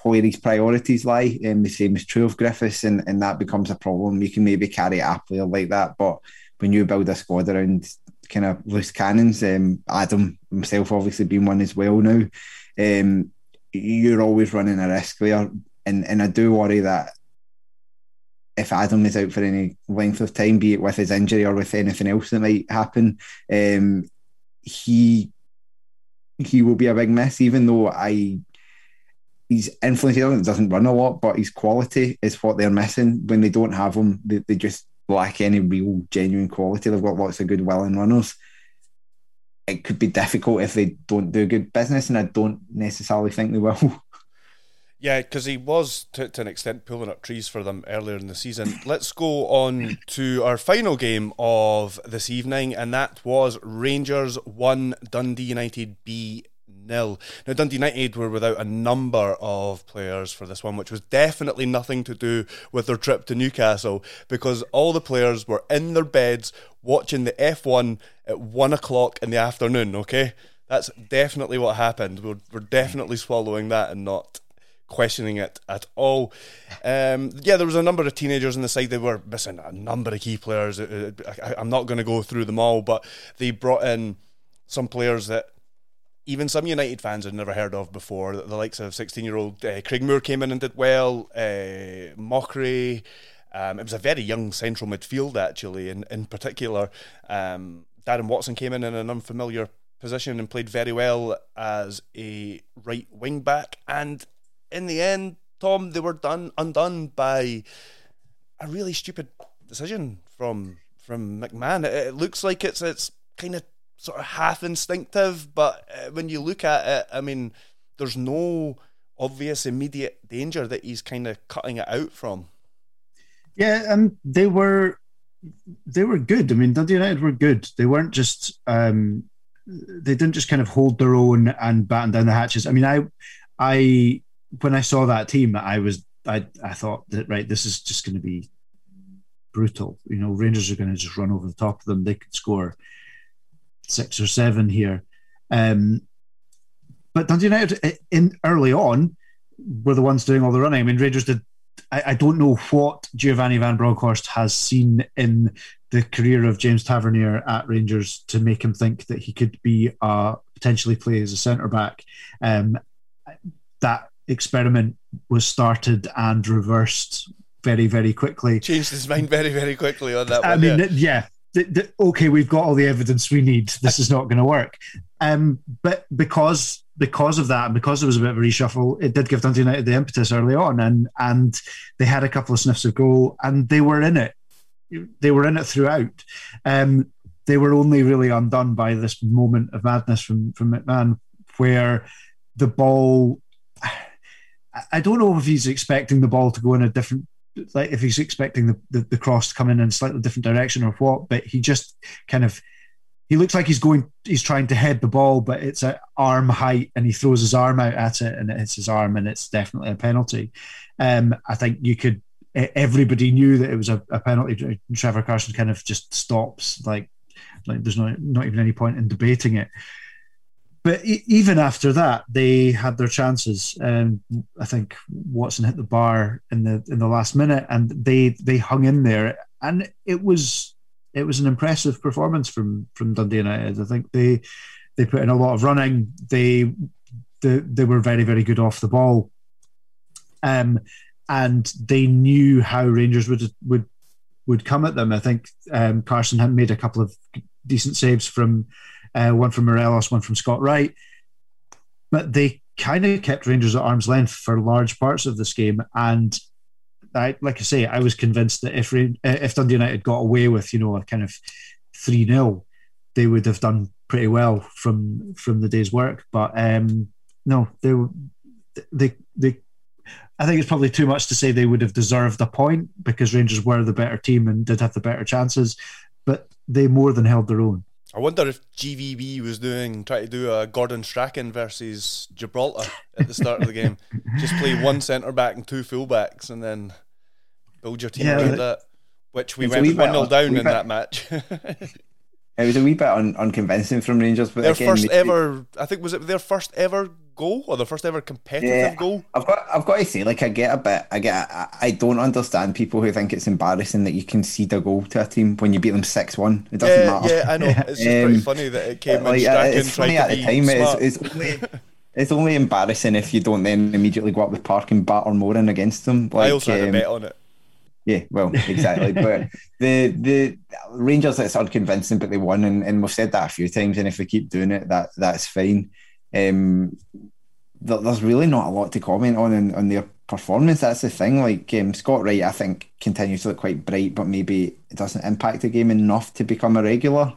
[0.03, 3.39] where his priorities lie, and um, the same is true of Griffiths, and, and that
[3.39, 4.22] becomes a problem.
[4.22, 6.20] You can maybe carry a player like that, but
[6.60, 7.88] when you build a squad around
[8.30, 9.44] kind of loose cannons.
[9.44, 12.26] Um, Adam himself obviously being one as well now.
[12.78, 13.32] Um,
[13.72, 15.50] you're always running a risk there,
[15.86, 17.12] and and I do worry that
[18.58, 21.54] if Adam is out for any length of time, be it with his injury or
[21.54, 23.18] with anything else that might happen,
[23.52, 24.10] um,
[24.62, 25.32] he
[26.38, 27.42] he will be a big miss.
[27.42, 28.40] Even though I
[29.50, 30.46] his influence.
[30.46, 33.26] Doesn't run a lot, but his quality is what they're missing.
[33.26, 36.89] When they don't have him, they, they just lack any real genuine quality.
[36.89, 38.36] They've got lots of good willing runners.
[39.68, 43.51] It could be difficult if they don't do good business, and I don't necessarily think
[43.51, 44.03] they will.
[44.97, 48.26] Yeah, because he was to, to an extent pulling up trees for them earlier in
[48.26, 48.80] the season.
[48.86, 54.95] Let's go on to our final game of this evening, and that was Rangers 1,
[55.12, 56.45] Dundee United B
[56.86, 57.20] nil.
[57.46, 61.66] Now, Dundee United were without a number of players for this one, which was definitely
[61.66, 66.04] nothing to do with their trip to Newcastle because all the players were in their
[66.04, 70.34] beds watching the F1 at one o'clock in the afternoon, okay?
[70.68, 72.22] That's definitely what happened.
[72.22, 74.40] We're, we're definitely swallowing that and not
[74.88, 76.32] questioning it at all.
[76.84, 78.90] Um, yeah, there was a number of teenagers on the side.
[78.90, 80.80] They were missing a number of key players.
[80.80, 81.14] I,
[81.58, 83.06] am not going to go through them all, but
[83.38, 84.18] they brought in
[84.68, 85.46] some players that
[86.26, 88.36] even some United fans had never heard of before.
[88.36, 91.30] The likes of 16 year old uh, Craig Moore came in and did well.
[91.36, 93.04] Uh, Mochrie.
[93.54, 96.90] Um, it was a very young central midfield, actually, in, in particular.
[97.30, 99.70] Um, Darren Watson came in in an unfamiliar
[100.00, 103.78] position and played very well as a right wing back.
[103.88, 104.26] And
[104.72, 107.64] in the end, Thom, they were done undone by
[108.60, 109.30] a really stupid
[109.68, 111.86] decision from from McMahon.
[111.86, 113.64] It, it looks like it's it's kind of
[113.98, 117.54] sort of half instinctive, but uh, when you look at it, I mean,
[117.98, 118.78] there's no
[119.18, 122.48] obvious immediate danger that he's kind of cutting it out from.
[123.56, 125.00] Yeah, and um, they were
[125.86, 126.52] they were good.
[126.52, 127.70] I mean, Dundee United were good.
[127.78, 129.24] They weren't just um,
[129.66, 132.68] they didn't just kind of hold their own and batten down the hatches.
[132.68, 133.06] I mean, I
[133.58, 134.22] I
[134.62, 138.06] when I saw that team, I was I I thought that right, this is just
[138.06, 138.50] going to be
[139.54, 139.98] brutal.
[140.06, 142.04] You know, Rangers are going to just run over the top of them.
[142.04, 142.76] They could score
[143.92, 145.04] six or seven here.
[145.52, 146.02] Um,
[147.14, 149.16] but Dundee United, in early on,
[149.84, 150.82] were the ones doing all the running.
[150.82, 151.42] I mean, Rangers did.
[151.92, 155.54] I, I don't know what Giovanni Van Bronckhorst has seen in
[155.92, 159.92] the career of James Tavernier at Rangers to make him think that he could be
[160.02, 162.04] uh, potentially play as a centre back.
[162.42, 162.78] Um,
[163.82, 164.98] that experiment
[165.30, 167.32] was started and reversed
[167.64, 168.60] very, very quickly.
[168.60, 170.46] Changed his mind very, very quickly on that.
[170.46, 170.88] I mean, yeah.
[170.92, 171.26] yeah
[171.56, 173.70] the, the, okay, we've got all the evidence we need.
[173.82, 174.78] This is not going to work.
[175.22, 179.01] Um, but because because of that, and because there was a bit of a reshuffle,
[179.01, 181.60] it did give Dundee United the impetus early on, and and
[181.97, 184.34] they had a couple of sniffs of goal, and they were in it.
[185.22, 186.24] They were in it throughout.
[186.66, 187.12] Um,
[187.47, 191.20] they were only really undone by this moment of madness from from McMahon,
[191.58, 192.06] where
[192.58, 193.41] the ball.
[194.91, 197.28] I don't know if he's expecting the ball to go in a different
[197.74, 200.45] like if he's expecting the, the, the cross to come in in a slightly different
[200.45, 201.95] direction or what, but he just
[202.28, 202.62] kind of
[203.28, 206.49] he looks like he's going he's trying to head the ball, but it's at arm
[206.49, 209.28] height and he throws his arm out at it and it hits his arm and
[209.28, 210.51] it's definitely a penalty.
[210.99, 212.22] Um, I think you could
[212.53, 214.80] everybody knew that it was a, a penalty.
[214.93, 217.10] Trevor Carson kind of just stops like
[217.68, 219.70] like there's not not even any point in debating it
[220.86, 223.76] but even after that, they had their chances.
[223.82, 224.22] Um,
[224.62, 228.60] I think Watson hit the bar in the in the last minute, and they they
[228.60, 230.76] hung in there, and it was
[231.16, 233.82] it was an impressive performance from from Dundee United.
[233.82, 234.42] I think they
[234.96, 236.14] they put in a lot of running.
[236.30, 236.72] They
[237.42, 239.32] they, they were very very good off the ball,
[240.44, 240.80] um,
[241.28, 243.86] and they knew how Rangers would would
[244.46, 245.12] would come at them.
[245.12, 247.12] I think um, Carson had made a couple of
[247.66, 248.68] decent saves from
[249.16, 250.93] uh, one from Morelos, one from Scott Wright.
[252.11, 255.82] But they kind of kept Rangers at arm's length for large parts of this game.
[255.95, 256.38] And
[257.16, 260.74] I, like I say, I was convinced that if if Dundee United got away with
[260.74, 261.34] you know a kind of
[261.95, 262.66] three 0
[263.16, 266.26] they would have done pretty well from from the day's work.
[266.32, 267.07] But um,
[267.45, 267.93] no, they
[268.91, 269.57] they they.
[270.38, 273.34] I think it's probably too much to say they would have deserved a point because
[273.34, 275.78] Rangers were the better team and did have the better chances,
[276.26, 277.86] but they more than held their own.
[278.16, 283.28] I wonder if GVB was doing try to do a Gordon Strachan versus Gibraltar at
[283.28, 283.97] the start of the game.
[284.38, 286.93] Just play one centre back and two fullbacks, and then
[287.84, 288.80] build your team yeah, around that.
[289.34, 291.28] Which we went one 0 down in bit, that match.
[291.32, 291.91] it
[292.57, 296.01] was a wee bit un- unconvincing from Rangers, but their again, first ever, I think,
[296.01, 299.24] was it their first ever goal or the first ever competitive yeah, goal?
[299.34, 301.92] I've got I've got to say, like I get a bit I get I, I
[301.92, 305.58] don't understand people who think it's embarrassing that you concede a goal to a team
[305.58, 306.68] when you beat them six one.
[306.72, 307.36] It doesn't yeah, matter.
[307.36, 307.84] Yeah, I know.
[307.88, 310.70] It's just um, pretty funny that it came like, It's funny at the time.
[310.70, 311.60] It's, it's, only
[312.14, 315.58] it's only embarrassing if you don't then immediately go up the park and batter more
[315.58, 316.30] in against them.
[316.32, 317.36] Like, I also had um, a bet on it.
[318.06, 319.12] Yeah, well, exactly.
[319.14, 320.58] but the the
[320.92, 323.98] Rangers, it's unconvincing, but they won, and, and we've said that a few times.
[323.98, 325.90] And if we keep doing it, that that's fine.
[326.36, 326.98] Um,
[327.82, 330.82] there's really not a lot to comment on in, on their performance.
[330.82, 331.42] That's the thing.
[331.42, 335.24] Like um, Scott Wright, I think continues to look quite bright, but maybe it doesn't
[335.24, 337.34] impact the game enough to become a regular.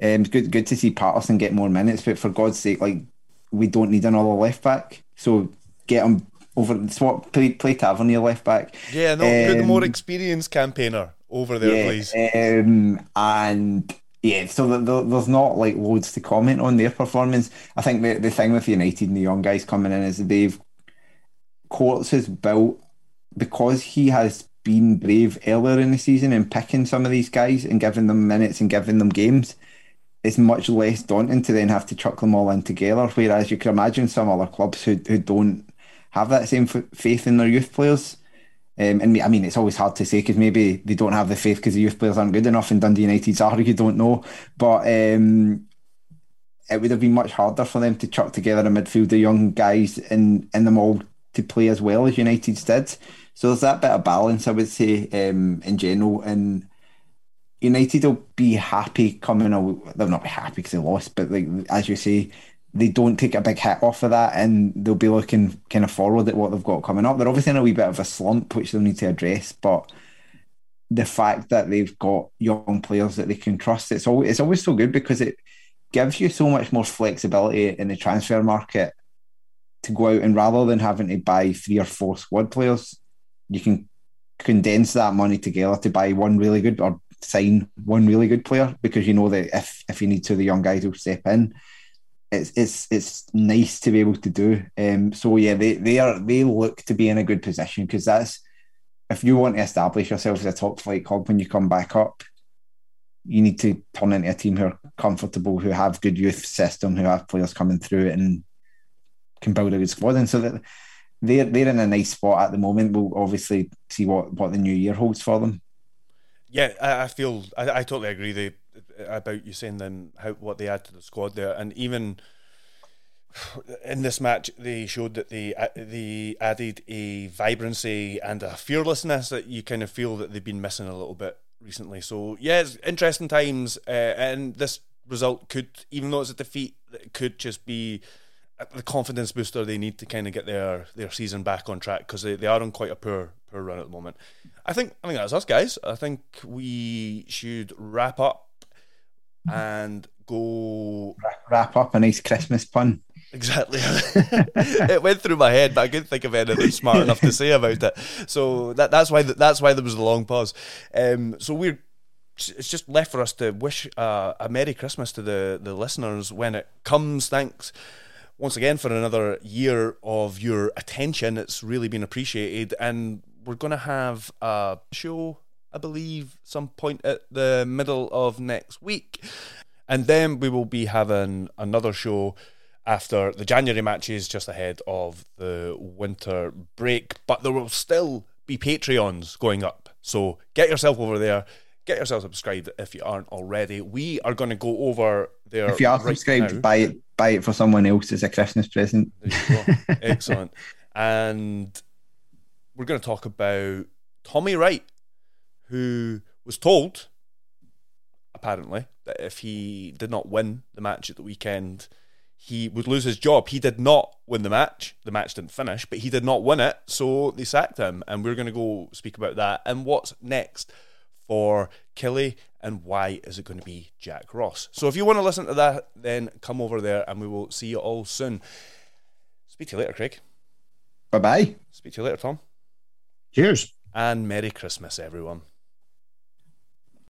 [0.00, 3.02] Um, it's good, good to see Patterson get more minutes, but for God's sake, like
[3.50, 5.02] we don't need another left back.
[5.16, 5.50] So
[5.86, 6.26] get him
[6.56, 6.88] over.
[6.88, 8.74] Swap play play Tavernier left back.
[8.92, 12.14] Yeah, no, um, put the more experienced campaigner over there, yeah, please.
[12.14, 17.50] Um, and yeah, so the, the, there's not like loads to comment on their performance.
[17.76, 20.60] I think the, the thing with United and the young guys coming in is they've
[21.70, 22.82] Courts has built
[23.36, 27.64] because he has been brave earlier in the season and picking some of these guys
[27.64, 29.56] and giving them minutes and giving them games.
[30.24, 33.08] It's much less daunting to then have to chuck them all in together.
[33.08, 35.66] Whereas you can imagine some other clubs who who don't
[36.12, 38.17] have that same f- faith in their youth players
[38.78, 41.36] um, and I mean, it's always hard to say because maybe they don't have the
[41.36, 43.60] faith because the youth players aren't good enough, and Dundee United's are.
[43.68, 44.24] You don't know,
[44.56, 45.66] but um,
[46.70, 49.50] it would have been much harder for them to chuck together a midfield of young
[49.52, 51.02] guys and in them all
[51.34, 52.88] to play as well as United's did.
[53.34, 56.22] So there's that bit of balance, I would say, um, in general.
[56.22, 56.68] And
[57.60, 59.50] United will be happy coming.
[59.96, 62.30] They'll not be happy because they lost, but like as you say,
[62.78, 65.90] they don't take a big hit off of that and they'll be looking kind of
[65.90, 67.18] forward at what they've got coming up.
[67.18, 69.90] They're obviously in a wee bit of a slump, which they'll need to address, but
[70.90, 74.62] the fact that they've got young players that they can trust, it's always, it's always
[74.62, 75.36] so good because it
[75.92, 78.94] gives you so much more flexibility in the transfer market
[79.82, 82.98] to go out and rather than having to buy three or four squad players,
[83.48, 83.88] you can
[84.38, 88.76] condense that money together to buy one really good or sign one really good player
[88.82, 91.52] because you know that if, if you need to, the young guys will step in
[92.30, 94.62] it's it's it's nice to be able to do.
[94.76, 98.04] Um, so yeah, they they are they look to be in a good position because
[98.04, 98.40] that's
[99.10, 101.96] if you want to establish yourself as a top flight club when you come back
[101.96, 102.22] up,
[103.24, 106.96] you need to turn into a team who are comfortable, who have good youth system,
[106.96, 108.44] who have players coming through and
[109.40, 110.16] can build a good squad.
[110.16, 110.60] And so that
[111.22, 112.92] they're they're in a nice spot at the moment.
[112.92, 115.62] We'll obviously see what what the new year holds for them.
[116.50, 118.32] Yeah, I, I feel I, I totally agree.
[118.32, 118.54] They
[119.06, 122.18] about you saying then how what they add to the squad there, and even
[123.84, 129.46] in this match they showed that they they added a vibrancy and a fearlessness that
[129.46, 132.00] you kind of feel that they've been missing a little bit recently.
[132.00, 136.76] So yeah, it's interesting times, uh, and this result could, even though it's a defeat,
[136.92, 138.00] it could just be
[138.74, 142.00] the confidence booster they need to kind of get their their season back on track
[142.00, 144.16] because they, they are on quite a poor poor run at the moment.
[144.66, 145.78] I think I think that's us guys.
[145.84, 148.47] I think we should wrap up
[149.50, 151.16] and go
[151.50, 153.02] wrap up a nice Christmas pun.
[153.32, 153.80] Exactly.
[153.84, 157.50] it went through my head, but I couldn't think of anything smart enough to say
[157.50, 157.98] about it.
[158.26, 160.54] So that, that's why that's why there was a long pause.
[160.94, 161.78] Um, so we're
[162.36, 166.32] it's just left for us to wish uh, a Merry Christmas to the the listeners
[166.32, 167.28] when it comes.
[167.28, 167.72] Thanks
[168.38, 171.36] once again for another year of your attention.
[171.36, 175.38] It's really been appreciated, and we're going to have a show
[175.78, 179.24] I believe, some point at the middle of next week.
[179.88, 182.34] And then we will be having another show
[182.84, 187.14] after the January matches just ahead of the winter break.
[187.28, 189.88] But there will still be Patreons going up.
[190.02, 191.44] So get yourself over there.
[191.84, 193.80] Get yourself subscribed if you aren't already.
[193.80, 195.70] We are going to go over there.
[195.70, 196.60] If you are right subscribed, now.
[196.60, 199.12] buy it, buy it for someone else as a Christmas present.
[199.88, 200.52] Excellent.
[200.92, 201.80] And
[202.74, 203.86] we're going to talk about
[204.24, 204.82] Tommy Wright
[205.68, 207.08] who was told,
[208.34, 211.88] apparently, that if he did not win the match at the weekend,
[212.36, 213.48] he would lose his job.
[213.48, 214.94] He did not win the match.
[215.04, 218.04] The match didn't finish, but he did not win it, so they sacked him.
[218.06, 220.72] And we're going to go speak about that and what's next
[221.26, 224.68] for Killie and why is it going to be Jack Ross.
[224.72, 227.50] So if you want to listen to that, then come over there and we will
[227.50, 228.40] see you all soon.
[229.48, 230.18] Speak to you later, Craig.
[231.10, 231.56] Bye bye.
[231.70, 232.38] Speak to you later, Tom.
[233.32, 233.72] Cheers.
[233.94, 235.42] And Merry Christmas, everyone.